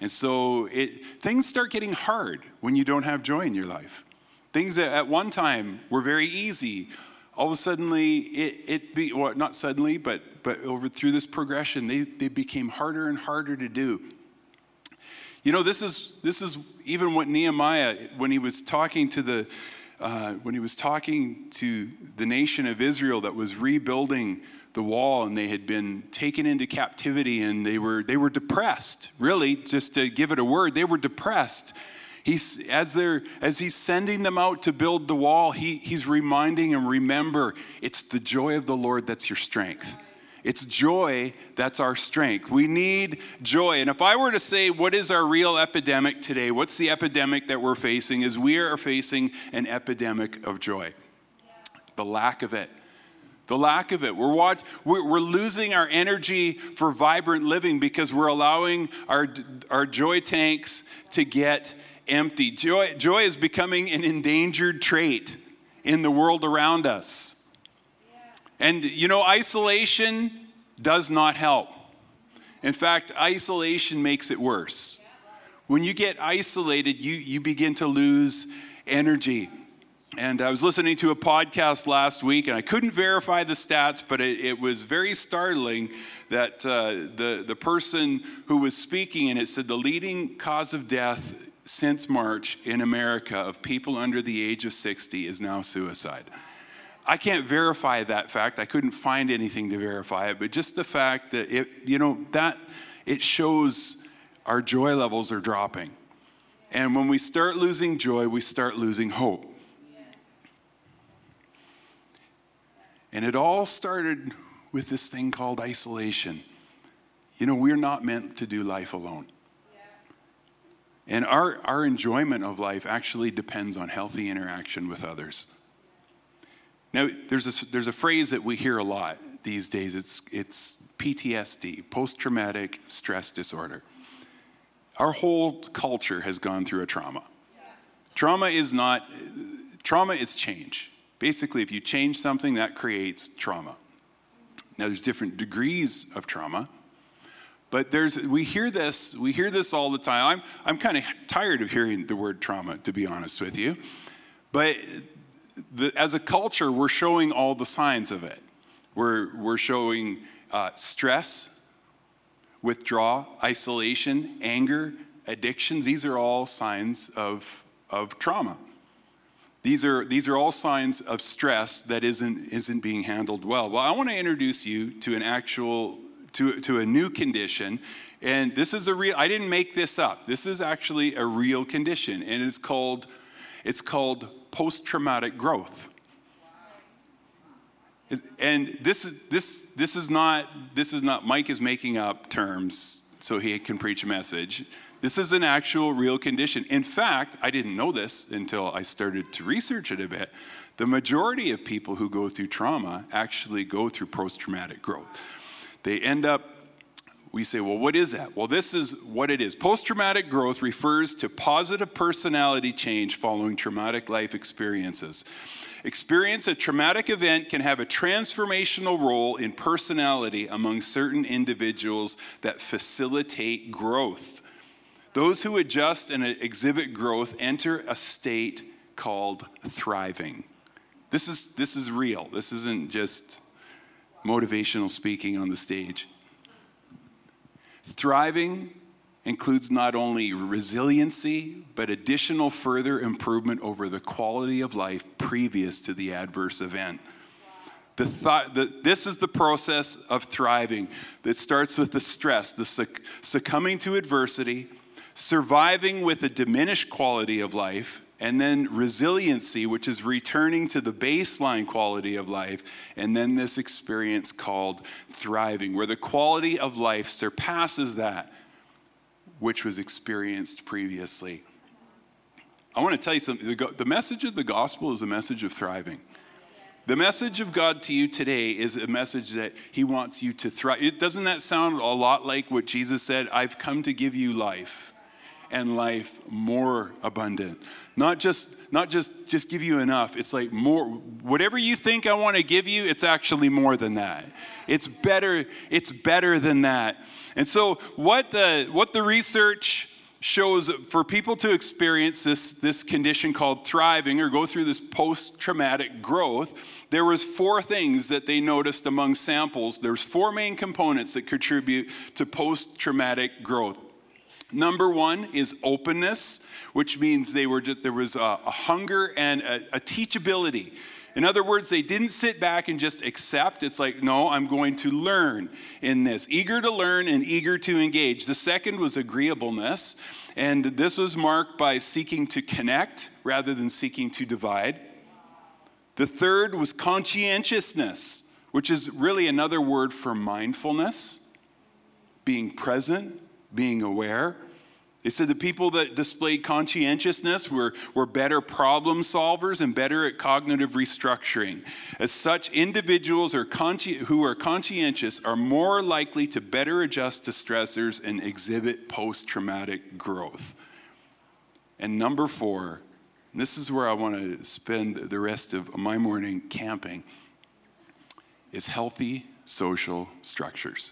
And 0.00 0.10
so 0.10 0.66
it, 0.66 1.04
things 1.20 1.46
start 1.46 1.70
getting 1.70 1.92
hard 1.92 2.42
when 2.60 2.76
you 2.76 2.84
don't 2.84 3.04
have 3.04 3.22
joy 3.22 3.42
in 3.42 3.54
your 3.54 3.64
life. 3.64 4.04
Things 4.52 4.76
that 4.76 4.88
at 4.88 5.08
one 5.08 5.30
time 5.30 5.80
were 5.90 6.02
very 6.02 6.26
easy, 6.26 6.88
all 7.36 7.46
of 7.46 7.52
a 7.52 7.56
sudden 7.56 7.92
it, 7.92 8.54
it 8.66 8.94
be, 8.94 9.12
well, 9.12 9.34
not 9.34 9.54
suddenly, 9.54 9.98
but, 9.98 10.22
but 10.42 10.60
over 10.60 10.88
through 10.88 11.12
this 11.12 11.26
progression, 11.26 11.86
they, 11.86 12.02
they 12.02 12.28
became 12.28 12.68
harder 12.68 13.08
and 13.08 13.18
harder 13.18 13.56
to 13.56 13.68
do. 13.68 14.02
You 15.42 15.52
know, 15.52 15.62
this 15.62 15.80
is, 15.80 16.14
this 16.22 16.42
is 16.42 16.58
even 16.84 17.14
what 17.14 17.28
Nehemiah, 17.28 18.08
when 18.16 18.30
he 18.30 18.38
was 18.38 18.60
talking 18.60 19.08
to 19.10 19.22
the, 19.22 19.46
uh, 20.00 20.32
when 20.34 20.54
he 20.54 20.60
was 20.60 20.74
talking 20.74 21.48
to 21.50 21.90
the 22.16 22.26
nation 22.26 22.66
of 22.66 22.80
Israel 22.80 23.20
that 23.22 23.34
was 23.34 23.56
rebuilding 23.56 24.42
the 24.76 24.82
wall 24.82 25.24
and 25.24 25.36
they 25.36 25.48
had 25.48 25.66
been 25.66 26.04
taken 26.12 26.46
into 26.46 26.66
captivity 26.66 27.42
and 27.42 27.66
they 27.66 27.78
were, 27.78 28.04
they 28.04 28.16
were 28.16 28.30
depressed, 28.30 29.10
really, 29.18 29.56
just 29.56 29.94
to 29.94 30.08
give 30.08 30.30
it 30.30 30.38
a 30.38 30.44
word, 30.44 30.74
they 30.74 30.84
were 30.84 30.98
depressed. 30.98 31.72
He's, 32.22 32.64
as, 32.68 32.92
they're, 32.92 33.22
as 33.40 33.58
he's 33.58 33.74
sending 33.74 34.22
them 34.22 34.36
out 34.36 34.62
to 34.64 34.72
build 34.72 35.08
the 35.08 35.16
wall, 35.16 35.52
he, 35.52 35.76
he's 35.78 36.06
reminding 36.06 36.72
them 36.72 36.86
remember, 36.86 37.54
it's 37.80 38.02
the 38.02 38.20
joy 38.20 38.56
of 38.56 38.66
the 38.66 38.76
Lord 38.76 39.06
that's 39.06 39.30
your 39.30 39.36
strength. 39.36 39.96
It's 40.44 40.64
joy 40.64 41.32
that's 41.56 41.80
our 41.80 41.96
strength. 41.96 42.50
We 42.50 42.68
need 42.68 43.20
joy. 43.42 43.80
And 43.80 43.88
if 43.88 44.02
I 44.02 44.14
were 44.14 44.30
to 44.30 44.38
say, 44.38 44.70
what 44.70 44.94
is 44.94 45.10
our 45.10 45.26
real 45.26 45.56
epidemic 45.56 46.20
today? 46.20 46.50
What's 46.50 46.76
the 46.76 46.90
epidemic 46.90 47.48
that 47.48 47.62
we're 47.62 47.74
facing? 47.74 48.22
Is 48.22 48.38
we 48.38 48.58
are 48.58 48.76
facing 48.76 49.32
an 49.52 49.66
epidemic 49.66 50.46
of 50.46 50.60
joy. 50.60 50.92
The 51.96 52.04
lack 52.04 52.42
of 52.42 52.52
it. 52.52 52.70
The 53.46 53.56
lack 53.56 53.92
of 53.92 54.02
it. 54.02 54.16
We're, 54.16 54.32
watch, 54.32 54.60
we're, 54.84 55.04
we're 55.04 55.20
losing 55.20 55.72
our 55.72 55.88
energy 55.88 56.54
for 56.54 56.90
vibrant 56.90 57.44
living 57.44 57.78
because 57.78 58.12
we're 58.12 58.26
allowing 58.26 58.88
our, 59.08 59.28
our 59.70 59.86
joy 59.86 60.20
tanks 60.20 60.84
to 61.10 61.24
get 61.24 61.74
empty. 62.08 62.50
Joy, 62.50 62.94
joy 62.94 63.22
is 63.22 63.36
becoming 63.36 63.90
an 63.90 64.02
endangered 64.02 64.82
trait 64.82 65.36
in 65.84 66.02
the 66.02 66.10
world 66.10 66.44
around 66.44 66.86
us. 66.86 67.36
And 68.58 68.84
you 68.84 69.06
know, 69.06 69.22
isolation 69.22 70.48
does 70.80 71.10
not 71.10 71.36
help. 71.36 71.68
In 72.62 72.72
fact, 72.72 73.12
isolation 73.16 74.02
makes 74.02 74.30
it 74.30 74.38
worse. 74.38 75.00
When 75.66 75.84
you 75.84 75.94
get 75.94 76.16
isolated, 76.20 77.00
you, 77.00 77.14
you 77.14 77.40
begin 77.40 77.74
to 77.76 77.86
lose 77.86 78.46
energy. 78.86 79.50
And 80.18 80.40
I 80.40 80.48
was 80.48 80.62
listening 80.62 80.96
to 80.96 81.10
a 81.10 81.14
podcast 81.14 81.86
last 81.86 82.22
week, 82.22 82.48
and 82.48 82.56
I 82.56 82.62
couldn't 82.62 82.92
verify 82.92 83.44
the 83.44 83.52
stats, 83.52 84.02
but 84.06 84.22
it, 84.22 84.40
it 84.40 84.58
was 84.58 84.80
very 84.80 85.12
startling 85.12 85.90
that 86.30 86.64
uh, 86.64 87.14
the, 87.14 87.44
the 87.46 87.54
person 87.54 88.22
who 88.46 88.56
was 88.58 88.74
speaking, 88.74 89.28
and 89.28 89.38
it 89.38 89.46
said 89.46 89.68
the 89.68 89.76
leading 89.76 90.38
cause 90.38 90.72
of 90.72 90.88
death 90.88 91.34
since 91.66 92.08
March 92.08 92.58
in 92.64 92.80
America 92.80 93.36
of 93.36 93.60
people 93.60 93.98
under 93.98 94.22
the 94.22 94.42
age 94.42 94.64
of 94.64 94.72
60 94.72 95.26
is 95.26 95.42
now 95.42 95.60
suicide. 95.60 96.24
I 97.06 97.18
can't 97.18 97.44
verify 97.44 98.02
that 98.04 98.30
fact. 98.30 98.58
I 98.58 98.64
couldn't 98.64 98.92
find 98.92 99.30
anything 99.30 99.68
to 99.68 99.78
verify 99.78 100.30
it, 100.30 100.38
but 100.38 100.50
just 100.50 100.76
the 100.76 100.84
fact 100.84 101.32
that 101.32 101.50
it, 101.50 101.68
you 101.84 101.98
know, 101.98 102.24
that 102.32 102.56
it 103.04 103.20
shows 103.20 104.02
our 104.46 104.62
joy 104.62 104.96
levels 104.96 105.30
are 105.30 105.40
dropping. 105.40 105.90
And 106.72 106.96
when 106.96 107.06
we 107.06 107.18
start 107.18 107.56
losing 107.56 107.98
joy, 107.98 108.28
we 108.28 108.40
start 108.40 108.76
losing 108.76 109.10
hope. 109.10 109.52
And 113.12 113.24
it 113.24 113.36
all 113.36 113.66
started 113.66 114.32
with 114.72 114.88
this 114.88 115.08
thing 115.08 115.30
called 115.30 115.60
isolation. 115.60 116.42
You 117.38 117.46
know, 117.46 117.54
we're 117.54 117.76
not 117.76 118.04
meant 118.04 118.36
to 118.38 118.46
do 118.46 118.62
life 118.62 118.92
alone. 118.92 119.26
And 121.08 121.24
our, 121.24 121.60
our 121.64 121.84
enjoyment 121.84 122.42
of 122.44 122.58
life 122.58 122.84
actually 122.84 123.30
depends 123.30 123.76
on 123.76 123.88
healthy 123.88 124.28
interaction 124.28 124.88
with 124.88 125.04
others. 125.04 125.46
Now, 126.92 127.08
there's 127.28 127.62
a, 127.62 127.66
there's 127.66 127.88
a 127.88 127.92
phrase 127.92 128.30
that 128.30 128.42
we 128.42 128.56
hear 128.56 128.78
a 128.78 128.84
lot 128.84 129.18
these 129.44 129.68
days 129.68 129.94
it's, 129.94 130.22
it's 130.32 130.82
PTSD, 130.98 131.88
post 131.90 132.18
traumatic 132.18 132.80
stress 132.84 133.30
disorder. 133.30 133.82
Our 134.96 135.12
whole 135.12 135.60
culture 135.60 136.22
has 136.22 136.38
gone 136.38 136.64
through 136.64 136.82
a 136.82 136.86
trauma. 136.86 137.22
Trauma 138.14 138.46
is 138.46 138.74
not, 138.74 139.02
trauma 139.82 140.14
is 140.14 140.34
change. 140.34 140.90
Basically, 141.18 141.62
if 141.62 141.72
you 141.72 141.80
change 141.80 142.18
something, 142.18 142.54
that 142.54 142.74
creates 142.74 143.28
trauma. 143.28 143.76
Now, 144.78 144.86
there's 144.86 145.02
different 145.02 145.36
degrees 145.36 146.06
of 146.14 146.26
trauma, 146.26 146.68
but 147.70 147.90
there's, 147.90 148.18
we 148.18 148.44
hear 148.44 148.70
this, 148.70 149.16
we 149.16 149.32
hear 149.32 149.50
this 149.50 149.72
all 149.72 149.90
the 149.90 149.98
time. 149.98 150.26
I'm, 150.38 150.42
I'm 150.64 150.78
kind 150.78 150.96
of 150.98 151.04
tired 151.26 151.62
of 151.62 151.70
hearing 151.70 152.06
the 152.06 152.16
word 152.16 152.40
trauma, 152.40 152.78
to 152.78 152.92
be 152.92 153.06
honest 153.06 153.40
with 153.40 153.56
you. 153.56 153.76
But 154.52 154.76
the, 155.72 155.92
as 155.96 156.14
a 156.14 156.20
culture, 156.20 156.70
we're 156.70 156.88
showing 156.88 157.32
all 157.32 157.54
the 157.54 157.66
signs 157.66 158.12
of 158.12 158.22
it. 158.22 158.40
We're, 158.94 159.34
we're 159.36 159.58
showing 159.58 160.18
uh, 160.50 160.70
stress, 160.74 161.60
withdrawal, 162.62 163.26
isolation, 163.42 164.38
anger, 164.42 164.94
addictions. 165.26 165.84
These 165.86 166.04
are 166.04 166.16
all 166.16 166.46
signs 166.46 167.10
of, 167.10 167.64
of 167.90 168.18
trauma. 168.18 168.58
These 169.66 169.84
are, 169.84 170.04
these 170.04 170.28
are 170.28 170.36
all 170.36 170.52
signs 170.52 171.00
of 171.00 171.20
stress 171.20 171.80
that 171.82 172.04
isn't, 172.04 172.52
isn't 172.52 172.78
being 172.84 173.02
handled 173.02 173.44
well. 173.44 173.68
Well, 173.68 173.82
I 173.82 173.90
want 173.90 174.08
to 174.08 174.16
introduce 174.16 174.64
you 174.64 174.92
to 175.00 175.16
an 175.16 175.22
actual, 175.22 175.98
to, 176.34 176.60
to 176.60 176.78
a 176.78 176.86
new 176.86 177.10
condition. 177.10 177.80
And 178.22 178.54
this 178.54 178.72
is 178.72 178.86
a 178.86 178.94
real, 178.94 179.16
I 179.18 179.26
didn't 179.26 179.48
make 179.48 179.74
this 179.74 179.98
up. 179.98 180.28
This 180.28 180.46
is 180.46 180.60
actually 180.60 181.16
a 181.16 181.26
real 181.26 181.64
condition. 181.64 182.22
And 182.22 182.44
it's 182.44 182.58
called, 182.58 183.08
it's 183.64 183.80
called 183.80 184.28
post 184.52 184.84
traumatic 184.84 185.36
growth. 185.36 185.88
And 188.38 188.78
this 188.82 189.04
is, 189.04 189.14
this, 189.30 189.66
this, 189.74 189.96
is 189.96 190.08
not, 190.08 190.48
this 190.76 190.92
is 190.92 191.02
not, 191.02 191.26
Mike 191.26 191.50
is 191.50 191.60
making 191.60 191.98
up 191.98 192.30
terms 192.30 193.02
so 193.18 193.40
he 193.40 193.58
can 193.58 193.78
preach 193.78 194.04
a 194.04 194.06
message. 194.06 194.64
This 195.00 195.18
is 195.18 195.32
an 195.32 195.44
actual 195.44 195.92
real 195.92 196.18
condition. 196.18 196.64
In 196.70 196.82
fact, 196.82 197.36
I 197.42 197.50
didn't 197.50 197.76
know 197.76 197.92
this 197.92 198.30
until 198.30 198.70
I 198.72 198.82
started 198.82 199.32
to 199.34 199.44
research 199.44 199.92
it 199.92 200.00
a 200.00 200.08
bit. 200.08 200.32
The 200.78 200.86
majority 200.86 201.50
of 201.50 201.64
people 201.64 201.96
who 201.96 202.10
go 202.10 202.28
through 202.28 202.48
trauma 202.48 203.04
actually 203.12 203.64
go 203.64 203.88
through 203.88 204.08
post 204.08 204.40
traumatic 204.40 204.82
growth. 204.82 205.22
They 205.82 206.00
end 206.00 206.24
up 206.24 206.42
we 207.36 207.44
say, 207.44 207.60
well, 207.60 207.76
what 207.76 207.94
is 207.94 208.12
that? 208.12 208.34
Well, 208.34 208.46
this 208.46 208.72
is 208.72 208.92
what 209.04 209.30
it 209.30 209.42
is. 209.42 209.54
Post 209.54 209.84
traumatic 209.84 210.30
growth 210.30 210.62
refers 210.62 211.12
to 211.16 211.28
positive 211.28 211.92
personality 211.92 212.72
change 212.72 213.16
following 213.16 213.56
traumatic 213.56 214.08
life 214.08 214.34
experiences. 214.34 215.22
Experience 215.84 216.48
a 216.48 216.54
traumatic 216.54 217.10
event 217.10 217.50
can 217.50 217.60
have 217.60 217.78
a 217.78 217.84
transformational 217.84 218.98
role 218.98 219.36
in 219.36 219.52
personality 219.52 220.46
among 220.46 220.80
certain 220.80 221.26
individuals 221.26 222.16
that 222.40 222.58
facilitate 222.58 223.70
growth. 223.70 224.40
Those 225.16 225.44
who 225.44 225.56
adjust 225.56 226.10
and 226.10 226.22
exhibit 226.22 226.92
growth 226.92 227.34
enter 227.38 227.82
a 227.88 227.96
state 227.96 228.70
called 228.96 229.46
thriving. 229.66 230.44
This 231.08 231.26
is, 231.26 231.54
this 231.54 231.74
is 231.74 231.90
real. 231.90 232.28
This 232.34 232.52
isn't 232.52 232.90
just 232.90 233.40
motivational 234.26 234.90
speaking 234.90 235.38
on 235.38 235.48
the 235.48 235.56
stage. 235.56 236.10
Thriving 237.82 238.78
includes 239.24 239.70
not 239.70 239.94
only 239.94 240.34
resiliency, 240.34 241.64
but 241.74 241.88
additional 241.88 242.50
further 242.50 243.00
improvement 243.00 243.62
over 243.62 243.88
the 243.88 244.00
quality 244.00 244.60
of 244.60 244.74
life 244.74 245.02
previous 245.16 245.80
to 245.80 245.94
the 245.94 246.12
adverse 246.12 246.60
event. 246.60 247.00
The 247.96 248.04
thought, 248.04 248.52
the, 248.52 248.70
this 248.82 249.06
is 249.06 249.16
the 249.16 249.28
process 249.28 249.96
of 250.10 250.24
thriving 250.24 250.88
that 251.22 251.38
starts 251.38 251.78
with 251.78 251.92
the 251.92 252.00
stress, 252.00 252.52
the 252.52 252.66
succumbing 253.22 253.78
to 253.78 253.96
adversity, 253.96 254.68
surviving 255.16 256.02
with 256.02 256.22
a 256.22 256.28
diminished 256.28 256.90
quality 256.90 257.40
of 257.40 257.54
life, 257.54 258.02
and 258.20 258.38
then 258.38 258.68
resiliency, 258.70 259.64
which 259.64 259.88
is 259.88 260.02
returning 260.02 260.68
to 260.68 260.80
the 260.80 260.92
baseline 260.92 261.66
quality 261.66 262.16
of 262.16 262.28
life, 262.28 262.62
and 262.96 263.16
then 263.16 263.34
this 263.34 263.56
experience 263.56 264.30
called 264.30 264.82
thriving, 265.10 265.74
where 265.74 265.86
the 265.86 265.96
quality 265.96 266.58
of 266.58 266.76
life 266.76 267.08
surpasses 267.08 267.96
that 267.96 268.30
which 269.38 269.64
was 269.64 269.78
experienced 269.78 270.66
previously. 270.66 271.42
I 272.74 272.82
want 272.82 272.94
to 272.94 273.02
tell 273.02 273.14
you 273.14 273.20
something. 273.20 273.48
The, 273.48 273.74
the 273.74 273.84
message 273.86 274.24
of 274.24 274.34
the 274.34 274.44
gospel 274.44 274.92
is 274.92 275.00
a 275.00 275.06
message 275.06 275.44
of 275.44 275.52
thriving. 275.52 276.00
The 276.86 276.96
message 276.96 277.40
of 277.40 277.52
God 277.52 277.82
to 277.84 277.94
you 277.94 278.06
today 278.06 278.50
is 278.50 278.76
a 278.76 278.86
message 278.86 279.30
that 279.30 279.54
He 279.72 279.82
wants 279.82 280.22
you 280.22 280.34
to 280.34 280.50
thrive. 280.50 280.98
Doesn't 280.98 281.24
that 281.24 281.40
sound 281.40 281.80
a 281.80 281.86
lot 281.86 282.26
like 282.26 282.50
what 282.50 282.66
Jesus 282.66 283.02
said? 283.02 283.28
I've 283.30 283.58
come 283.58 283.82
to 283.82 283.94
give 283.94 284.14
you 284.14 284.34
life 284.34 284.92
and 285.50 285.76
life 285.76 286.20
more 286.28 286.92
abundant. 287.02 287.60
Not 287.96 288.18
just 288.18 288.56
not 288.70 288.90
just 288.90 289.26
just 289.26 289.48
give 289.48 289.62
you 289.62 289.78
enough. 289.78 290.16
It's 290.16 290.32
like 290.32 290.52
more 290.52 290.86
whatever 290.86 291.56
you 291.56 291.76
think 291.76 292.06
I 292.06 292.14
want 292.14 292.36
to 292.36 292.42
give 292.42 292.68
you, 292.68 292.84
it's 292.84 293.04
actually 293.04 293.48
more 293.48 293.76
than 293.76 293.94
that. 293.94 294.26
It's 294.66 294.86
better 294.86 295.44
it's 295.70 295.92
better 295.92 296.38
than 296.38 296.62
that. 296.62 296.96
And 297.36 297.46
so 297.46 297.76
what 297.96 298.30
the 298.30 298.68
what 298.72 298.92
the 298.92 299.02
research 299.02 299.88
shows 300.20 300.68
for 300.68 301.04
people 301.04 301.36
to 301.36 301.52
experience 301.52 302.24
this, 302.24 302.52
this 302.52 302.82
condition 302.82 303.32
called 303.32 303.66
thriving 303.66 304.20
or 304.20 304.28
go 304.30 304.46
through 304.46 304.64
this 304.64 304.80
post-traumatic 304.80 306.00
growth 306.00 306.54
there 306.90 307.04
was 307.04 307.22
four 307.22 307.60
things 307.60 308.08
that 308.08 308.26
they 308.26 308.40
noticed 308.40 308.86
among 308.86 309.14
samples 309.14 309.78
there's 309.78 310.02
four 310.02 310.32
main 310.32 310.56
components 310.56 311.14
that 311.14 311.26
contribute 311.26 311.90
to 312.14 312.24
post-traumatic 312.24 313.42
growth 313.42 313.78
Number 314.56 314.88
one 314.88 315.24
is 315.34 315.54
openness, 315.62 316.40
which 316.72 316.98
means 316.98 317.34
they 317.34 317.46
were 317.46 317.60
just, 317.60 317.82
there 317.82 317.92
was 317.92 318.16
a, 318.16 318.40
a 318.46 318.50
hunger 318.50 319.12
and 319.14 319.42
a, 319.42 319.56
a 319.76 319.80
teachability. 319.80 320.72
In 321.14 321.24
other 321.24 321.42
words, 321.42 321.68
they 321.68 321.82
didn't 321.82 322.08
sit 322.08 322.40
back 322.40 322.68
and 322.68 322.80
just 322.80 323.04
accept. 323.04 323.62
It's 323.62 323.78
like, 323.78 324.02
no, 324.02 324.30
I'm 324.30 324.46
going 324.46 324.74
to 324.76 324.90
learn 324.90 325.50
in 325.82 326.04
this. 326.04 326.26
Eager 326.30 326.62
to 326.62 326.70
learn 326.70 327.06
and 327.06 327.22
eager 327.22 327.58
to 327.58 327.78
engage. 327.78 328.24
The 328.24 328.34
second 328.34 328.80
was 328.80 328.96
agreeableness, 328.96 329.94
and 330.36 330.64
this 330.64 330.96
was 330.96 331.18
marked 331.18 331.58
by 331.58 331.78
seeking 331.78 332.26
to 332.28 332.40
connect 332.40 333.10
rather 333.24 333.52
than 333.52 333.68
seeking 333.68 334.10
to 334.12 334.24
divide. 334.24 334.80
The 335.96 336.06
third 336.06 336.54
was 336.54 336.72
conscientiousness, 336.72 338.24
which 338.52 338.70
is 338.70 338.88
really 338.88 339.28
another 339.28 339.60
word 339.60 339.92
for 339.92 340.14
mindfulness, 340.14 341.20
being 342.24 342.52
present, 342.52 343.20
being 343.54 343.82
aware. 343.82 344.36
They 345.06 345.10
said 345.10 345.28
the 345.28 345.36
people 345.36 345.70
that 345.70 345.94
displayed 345.94 346.42
conscientiousness 346.42 347.48
were, 347.48 347.74
were 347.94 348.06
better 348.06 348.40
problem 348.40 349.02
solvers 349.02 349.60
and 349.60 349.72
better 349.72 350.04
at 350.04 350.18
cognitive 350.18 350.72
restructuring. 350.72 351.64
As 352.00 352.10
such, 352.10 352.50
individuals 352.50 353.32
are 353.32 353.44
consci- 353.44 353.98
who 353.98 354.24
are 354.24 354.34
conscientious 354.34 355.24
are 355.24 355.36
more 355.36 355.80
likely 355.80 356.26
to 356.26 356.40
better 356.40 356.82
adjust 356.82 357.24
to 357.26 357.30
stressors 357.30 358.02
and 358.02 358.20
exhibit 358.20 358.88
post 358.88 359.28
traumatic 359.28 359.96
growth. 359.96 360.56
And 361.78 362.00
number 362.00 362.26
four, 362.26 362.82
and 363.30 363.40
this 363.40 363.56
is 363.56 363.70
where 363.70 363.88
I 363.88 363.92
want 363.92 364.16
to 364.16 364.44
spend 364.44 364.96
the 364.96 365.20
rest 365.20 365.54
of 365.54 365.76
my 365.78 365.98
morning 365.98 366.42
camping, 366.50 367.04
is 368.50 368.66
healthy 368.66 369.26
social 369.44 370.08
structures. 370.22 370.90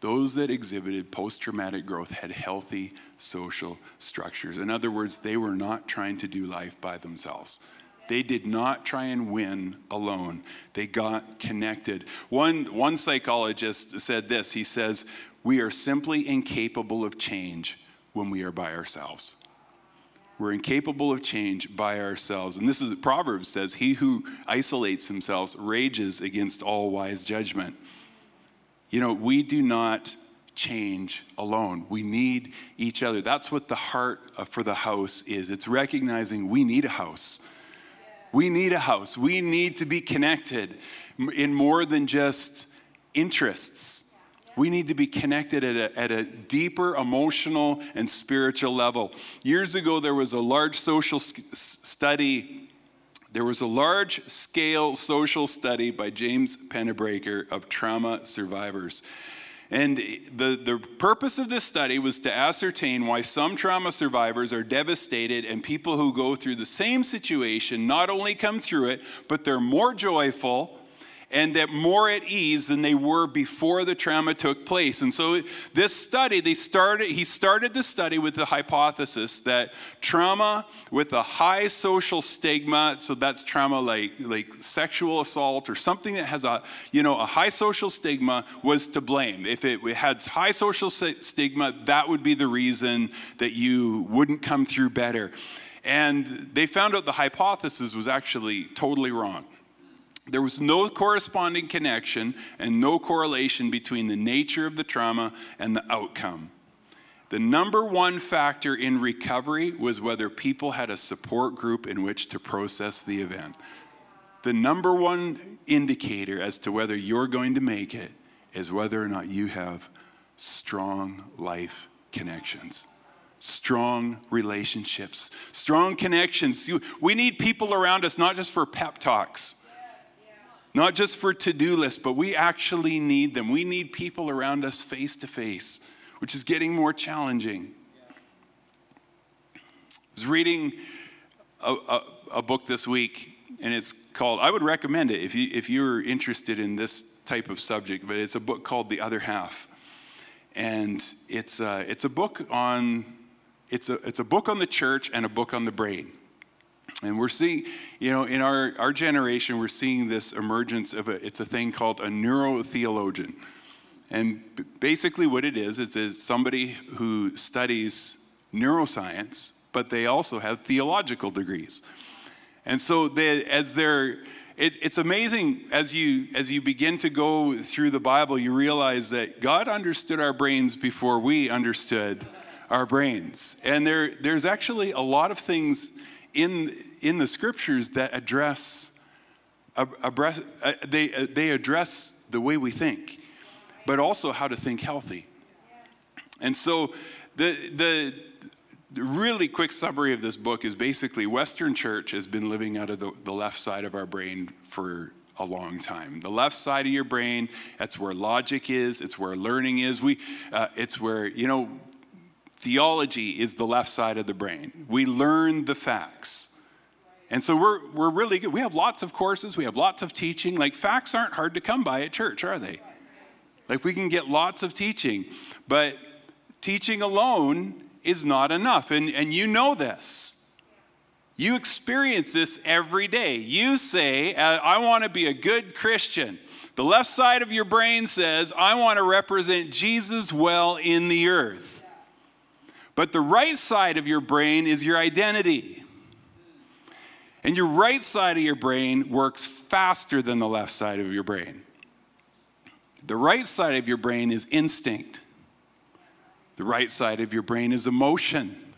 Those 0.00 0.34
that 0.34 0.50
exhibited 0.50 1.12
post 1.12 1.42
traumatic 1.42 1.84
growth 1.84 2.10
had 2.10 2.32
healthy 2.32 2.94
social 3.18 3.78
structures. 3.98 4.56
In 4.56 4.70
other 4.70 4.90
words, 4.90 5.18
they 5.18 5.36
were 5.36 5.54
not 5.54 5.86
trying 5.86 6.16
to 6.18 6.28
do 6.28 6.46
life 6.46 6.80
by 6.80 6.96
themselves. 6.96 7.60
They 8.08 8.22
did 8.22 8.46
not 8.46 8.84
try 8.84 9.04
and 9.04 9.30
win 9.30 9.76
alone. 9.90 10.42
They 10.72 10.86
got 10.86 11.38
connected. 11.38 12.06
One, 12.28 12.64
one 12.74 12.96
psychologist 12.96 14.00
said 14.00 14.28
this 14.28 14.52
he 14.52 14.64
says, 14.64 15.04
We 15.44 15.60
are 15.60 15.70
simply 15.70 16.26
incapable 16.26 17.04
of 17.04 17.18
change 17.18 17.78
when 18.12 18.30
we 18.30 18.42
are 18.42 18.50
by 18.50 18.74
ourselves. 18.74 19.36
We're 20.40 20.52
incapable 20.52 21.12
of 21.12 21.22
change 21.22 21.76
by 21.76 22.00
ourselves. 22.00 22.56
And 22.56 22.66
this 22.66 22.80
is 22.80 22.92
Proverbs 22.96 23.48
says, 23.48 23.74
He 23.74 23.92
who 23.92 24.24
isolates 24.46 25.06
himself 25.06 25.54
rages 25.58 26.22
against 26.22 26.62
all 26.62 26.90
wise 26.90 27.22
judgment. 27.22 27.76
You 28.90 29.00
know, 29.00 29.12
we 29.12 29.42
do 29.42 29.62
not 29.62 30.16
change 30.54 31.24
alone. 31.38 31.86
We 31.88 32.02
need 32.02 32.52
each 32.76 33.02
other. 33.02 33.22
That's 33.22 33.50
what 33.50 33.68
the 33.68 33.76
heart 33.76 34.20
uh, 34.36 34.44
for 34.44 34.62
the 34.62 34.74
house 34.74 35.22
is. 35.22 35.48
It's 35.48 35.66
recognizing 35.66 36.48
we 36.48 36.64
need 36.64 36.84
a 36.84 36.90
house. 36.90 37.40
We 38.32 38.50
need 38.50 38.72
a 38.72 38.80
house. 38.80 39.16
We 39.16 39.40
need 39.40 39.76
to 39.76 39.84
be 39.84 40.00
connected 40.00 40.76
in 41.18 41.54
more 41.54 41.84
than 41.84 42.06
just 42.06 42.68
interests. 43.14 44.12
We 44.56 44.70
need 44.70 44.88
to 44.88 44.94
be 44.94 45.06
connected 45.06 45.64
at 45.64 45.76
a, 45.76 45.98
at 45.98 46.10
a 46.10 46.24
deeper 46.24 46.96
emotional 46.96 47.82
and 47.94 48.08
spiritual 48.08 48.74
level. 48.74 49.12
Years 49.42 49.74
ago, 49.74 50.00
there 50.00 50.14
was 50.14 50.32
a 50.32 50.40
large 50.40 50.78
social 50.78 51.18
study 51.18 52.69
there 53.32 53.44
was 53.44 53.60
a 53.60 53.66
large 53.66 54.24
scale 54.26 54.94
social 54.94 55.46
study 55.46 55.90
by 55.90 56.10
James 56.10 56.56
Pennebaker 56.56 57.50
of 57.50 57.68
trauma 57.68 58.26
survivors. 58.26 59.02
And 59.70 59.98
the, 59.98 60.56
the 60.56 60.78
purpose 60.98 61.38
of 61.38 61.48
this 61.48 61.62
study 61.62 62.00
was 62.00 62.18
to 62.20 62.36
ascertain 62.36 63.06
why 63.06 63.22
some 63.22 63.54
trauma 63.54 63.92
survivors 63.92 64.52
are 64.52 64.64
devastated 64.64 65.44
and 65.44 65.62
people 65.62 65.96
who 65.96 66.12
go 66.12 66.34
through 66.34 66.56
the 66.56 66.66
same 66.66 67.04
situation 67.04 67.86
not 67.86 68.10
only 68.10 68.34
come 68.34 68.58
through 68.58 68.88
it, 68.88 69.00
but 69.28 69.44
they're 69.44 69.60
more 69.60 69.94
joyful 69.94 70.79
and 71.30 71.54
that 71.54 71.70
more 71.70 72.10
at 72.10 72.24
ease 72.24 72.66
than 72.66 72.82
they 72.82 72.94
were 72.94 73.26
before 73.26 73.84
the 73.84 73.94
trauma 73.94 74.34
took 74.34 74.66
place. 74.66 75.00
And 75.00 75.14
so 75.14 75.40
this 75.74 75.94
study, 75.94 76.40
they 76.40 76.54
started, 76.54 77.06
he 77.06 77.22
started 77.24 77.72
the 77.72 77.82
study 77.82 78.18
with 78.18 78.34
the 78.34 78.46
hypothesis 78.46 79.40
that 79.40 79.72
trauma 80.00 80.66
with 80.90 81.12
a 81.12 81.22
high 81.22 81.68
social 81.68 82.20
stigma, 82.20 82.96
so 82.98 83.14
that's 83.14 83.44
trauma 83.44 83.80
like, 83.80 84.12
like 84.18 84.54
sexual 84.54 85.20
assault 85.20 85.70
or 85.70 85.76
something 85.76 86.14
that 86.14 86.26
has 86.26 86.44
a, 86.44 86.62
you 86.90 87.02
know, 87.02 87.16
a 87.16 87.26
high 87.26 87.48
social 87.48 87.90
stigma 87.90 88.44
was 88.62 88.88
to 88.88 89.00
blame. 89.00 89.46
If 89.46 89.64
it 89.64 89.80
had 89.94 90.22
high 90.24 90.50
social 90.50 90.90
stigma, 90.90 91.74
that 91.84 92.08
would 92.08 92.22
be 92.22 92.34
the 92.34 92.48
reason 92.48 93.10
that 93.38 93.52
you 93.52 94.02
wouldn't 94.10 94.42
come 94.42 94.66
through 94.66 94.90
better. 94.90 95.30
And 95.84 96.50
they 96.52 96.66
found 96.66 96.94
out 96.94 97.06
the 97.06 97.12
hypothesis 97.12 97.94
was 97.94 98.08
actually 98.08 98.64
totally 98.74 99.12
wrong. 99.12 99.46
There 100.26 100.42
was 100.42 100.60
no 100.60 100.88
corresponding 100.88 101.68
connection 101.68 102.34
and 102.58 102.80
no 102.80 102.98
correlation 102.98 103.70
between 103.70 104.06
the 104.06 104.16
nature 104.16 104.66
of 104.66 104.76
the 104.76 104.84
trauma 104.84 105.32
and 105.58 105.74
the 105.74 105.84
outcome. 105.92 106.50
The 107.30 107.38
number 107.38 107.84
one 107.84 108.18
factor 108.18 108.74
in 108.74 109.00
recovery 109.00 109.70
was 109.70 110.00
whether 110.00 110.28
people 110.28 110.72
had 110.72 110.90
a 110.90 110.96
support 110.96 111.54
group 111.54 111.86
in 111.86 112.02
which 112.02 112.28
to 112.30 112.40
process 112.40 113.02
the 113.02 113.22
event. 113.22 113.56
The 114.42 114.52
number 114.52 114.94
one 114.94 115.58
indicator 115.66 116.40
as 116.40 116.58
to 116.58 116.72
whether 116.72 116.96
you're 116.96 117.28
going 117.28 117.54
to 117.54 117.60
make 117.60 117.94
it 117.94 118.10
is 118.52 118.72
whether 118.72 119.02
or 119.02 119.08
not 119.08 119.28
you 119.28 119.46
have 119.46 119.88
strong 120.36 121.24
life 121.38 121.88
connections, 122.10 122.88
strong 123.38 124.18
relationships, 124.30 125.30
strong 125.52 125.94
connections. 125.94 126.68
We 127.00 127.14
need 127.14 127.38
people 127.38 127.72
around 127.72 128.04
us 128.04 128.18
not 128.18 128.34
just 128.34 128.50
for 128.50 128.66
pep 128.66 128.98
talks 128.98 129.56
not 130.74 130.94
just 130.94 131.16
for 131.16 131.34
to 131.34 131.52
do 131.52 131.76
lists, 131.76 132.00
but 132.02 132.12
we 132.12 132.36
actually 132.36 133.00
need 133.00 133.34
them. 133.34 133.48
We 133.48 133.64
need 133.64 133.92
people 133.92 134.30
around 134.30 134.64
us 134.64 134.80
face 134.80 135.16
to 135.16 135.26
face, 135.26 135.80
which 136.18 136.34
is 136.34 136.44
getting 136.44 136.74
more 136.74 136.92
challenging. 136.92 137.72
I 139.56 139.60
was 140.14 140.26
reading 140.26 140.72
a, 141.64 141.72
a, 141.72 142.02
a, 142.34 142.42
book 142.42 142.66
this 142.66 142.86
week, 142.86 143.38
and 143.60 143.72
it's 143.72 143.92
called, 144.12 144.40
I 144.40 144.50
would 144.50 144.62
recommend 144.62 145.10
it 145.10 145.22
if, 145.22 145.34
you, 145.34 145.48
if 145.52 145.70
you're 145.70 146.02
interested 146.02 146.60
in 146.60 146.76
this 146.76 147.04
type 147.24 147.48
of 147.48 147.58
subject, 147.58 148.06
but 148.06 148.16
it's 148.16 148.34
a 148.34 148.40
book 148.40 148.62
called 148.62 148.90
The 148.90 149.00
Other 149.00 149.20
Half. 149.20 149.66
And 150.54 151.02
it's 151.28 151.60
a, 151.60 151.84
it's 151.88 152.04
a 152.04 152.08
book 152.08 152.46
on, 152.50 153.04
it's 153.70 153.88
a, 153.88 153.94
it's 154.06 154.18
a 154.18 154.24
book 154.24 154.48
on 154.48 154.58
the 154.58 154.66
church 154.66 155.10
and 155.12 155.24
a 155.24 155.28
book 155.28 155.54
on 155.54 155.64
the 155.64 155.72
brain. 155.72 156.12
And 157.02 157.18
we're 157.18 157.30
seeing, 157.30 157.64
you 157.98 158.10
know, 158.10 158.24
in 158.24 158.42
our, 158.42 158.72
our 158.78 158.92
generation, 158.92 159.58
we're 159.58 159.68
seeing 159.68 160.08
this 160.08 160.32
emergence 160.32 160.92
of 160.92 161.08
a, 161.08 161.24
it's 161.24 161.40
a 161.40 161.46
thing 161.46 161.72
called 161.72 162.00
a 162.00 162.08
neurotheologian. 162.08 163.34
And 164.10 164.42
basically, 164.80 165.26
what 165.26 165.44
it 165.44 165.56
is, 165.56 165.78
it's, 165.78 165.96
is 165.96 166.22
somebody 166.22 166.76
who 166.96 167.36
studies 167.36 168.18
neuroscience, 168.52 169.52
but 169.72 169.88
they 169.88 170.06
also 170.06 170.40
have 170.40 170.60
theological 170.60 171.30
degrees. 171.30 171.80
And 172.66 172.80
so, 172.80 173.08
they, 173.08 173.44
as 173.44 173.74
they're, 173.74 174.18
it, 174.56 174.76
it's 174.82 174.98
amazing 174.98 175.62
as 175.72 175.94
you 175.94 176.26
as 176.34 176.50
you 176.50 176.60
begin 176.60 176.98
to 176.98 177.08
go 177.08 177.58
through 177.58 177.92
the 177.92 178.00
Bible, 178.00 178.38
you 178.38 178.52
realize 178.52 179.08
that 179.10 179.40
God 179.40 179.68
understood 179.68 180.20
our 180.20 180.34
brains 180.34 180.76
before 180.76 181.18
we 181.18 181.48
understood 181.48 182.26
our 182.68 182.84
brains. 182.84 183.56
And 183.64 183.86
there, 183.86 184.14
there's 184.20 184.44
actually 184.44 184.92
a 184.92 185.00
lot 185.00 185.30
of 185.30 185.38
things 185.38 185.92
in, 186.34 186.74
in 187.00 187.18
the 187.18 187.26
scriptures 187.26 187.90
that 187.90 188.14
address, 188.14 188.98
they, 189.76 191.14
uh, 191.14 191.26
they 191.32 191.50
address 191.50 192.12
the 192.30 192.40
way 192.40 192.56
we 192.56 192.70
think, 192.70 193.20
but 193.86 193.98
also 193.98 194.32
how 194.32 194.48
to 194.48 194.56
think 194.56 194.80
healthy. 194.80 195.26
And 196.40 196.56
so 196.56 196.94
the, 197.36 197.70
the, 197.70 198.14
the 198.90 199.02
really 199.02 199.48
quick 199.48 199.72
summary 199.72 200.12
of 200.12 200.20
this 200.20 200.36
book 200.36 200.64
is 200.64 200.74
basically 200.74 201.26
Western 201.26 201.74
church 201.74 202.12
has 202.12 202.26
been 202.26 202.48
living 202.48 202.76
out 202.76 202.90
of 202.90 202.98
the, 202.98 203.12
the 203.24 203.32
left 203.32 203.58
side 203.58 203.84
of 203.84 203.94
our 203.94 204.06
brain 204.06 204.48
for 204.62 205.12
a 205.38 205.44
long 205.44 205.78
time. 205.78 206.20
The 206.20 206.30
left 206.30 206.54
side 206.54 206.86
of 206.86 206.92
your 206.92 207.04
brain, 207.04 207.48
that's 207.78 207.98
where 207.98 208.12
logic 208.12 208.68
is, 208.68 209.00
it's 209.00 209.18
where 209.18 209.34
learning 209.36 209.78
is. 209.78 210.02
We, 210.02 210.18
uh, 210.52 210.68
it's 210.76 211.00
where, 211.00 211.26
you 211.26 211.46
know, 211.46 211.68
Theology 212.60 213.40
is 213.40 213.54
the 213.54 213.66
left 213.66 213.88
side 213.88 214.18
of 214.18 214.26
the 214.26 214.34
brain. 214.34 214.84
We 214.86 215.06
learn 215.06 215.64
the 215.64 215.74
facts. 215.74 216.50
And 217.30 217.42
so 217.42 217.56
we're, 217.56 217.90
we're 217.92 218.10
really 218.10 218.38
good. 218.38 218.52
We 218.52 218.60
have 218.60 218.74
lots 218.74 219.02
of 219.02 219.14
courses, 219.14 219.56
we 219.56 219.64
have 219.64 219.78
lots 219.78 220.02
of 220.02 220.12
teaching. 220.12 220.56
Like, 220.56 220.74
facts 220.74 221.14
aren't 221.14 221.32
hard 221.32 221.54
to 221.54 221.62
come 221.62 221.82
by 221.82 222.02
at 222.02 222.12
church, 222.12 222.44
are 222.44 222.58
they? 222.58 222.80
Like, 223.66 223.82
we 223.82 223.94
can 223.94 224.10
get 224.10 224.28
lots 224.28 224.62
of 224.62 224.74
teaching, 224.74 225.24
but 225.68 225.96
teaching 226.60 227.00
alone 227.00 227.82
is 228.02 228.26
not 228.26 228.52
enough. 228.52 228.90
And, 228.90 229.08
and 229.08 229.32
you 229.32 229.46
know 229.46 229.74
this. 229.74 230.50
You 231.36 231.56
experience 231.56 232.34
this 232.34 232.60
every 232.66 233.08
day. 233.08 233.36
You 233.36 233.78
say, 233.78 234.34
I 234.34 234.76
want 234.76 235.04
to 235.04 235.08
be 235.08 235.26
a 235.28 235.32
good 235.32 235.74
Christian. 235.74 236.38
The 236.74 236.84
left 236.84 237.08
side 237.08 237.40
of 237.40 237.50
your 237.50 237.64
brain 237.64 238.06
says, 238.06 238.52
I 238.54 238.74
want 238.74 238.98
to 238.98 239.02
represent 239.02 239.72
Jesus 239.72 240.30
well 240.30 240.76
in 240.76 241.08
the 241.08 241.28
earth. 241.28 241.79
But 243.00 243.12
the 243.12 243.20
right 243.22 243.56
side 243.56 243.96
of 243.96 244.06
your 244.06 244.20
brain 244.20 244.66
is 244.66 244.84
your 244.84 244.98
identity. 244.98 245.82
And 247.42 247.56
your 247.56 247.64
right 247.66 248.02
side 248.02 248.36
of 248.36 248.42
your 248.42 248.56
brain 248.56 249.08
works 249.08 249.42
faster 249.42 250.20
than 250.20 250.38
the 250.38 250.46
left 250.46 250.70
side 250.70 251.00
of 251.00 251.10
your 251.10 251.22
brain. 251.22 251.62
The 253.06 253.16
right 253.16 253.46
side 253.46 253.76
of 253.76 253.88
your 253.88 253.96
brain 253.96 254.30
is 254.30 254.46
instinct. 254.50 255.22
The 256.56 256.64
right 256.64 256.90
side 256.90 257.22
of 257.22 257.32
your 257.32 257.42
brain 257.42 257.72
is 257.72 257.86
emotion. 257.86 258.74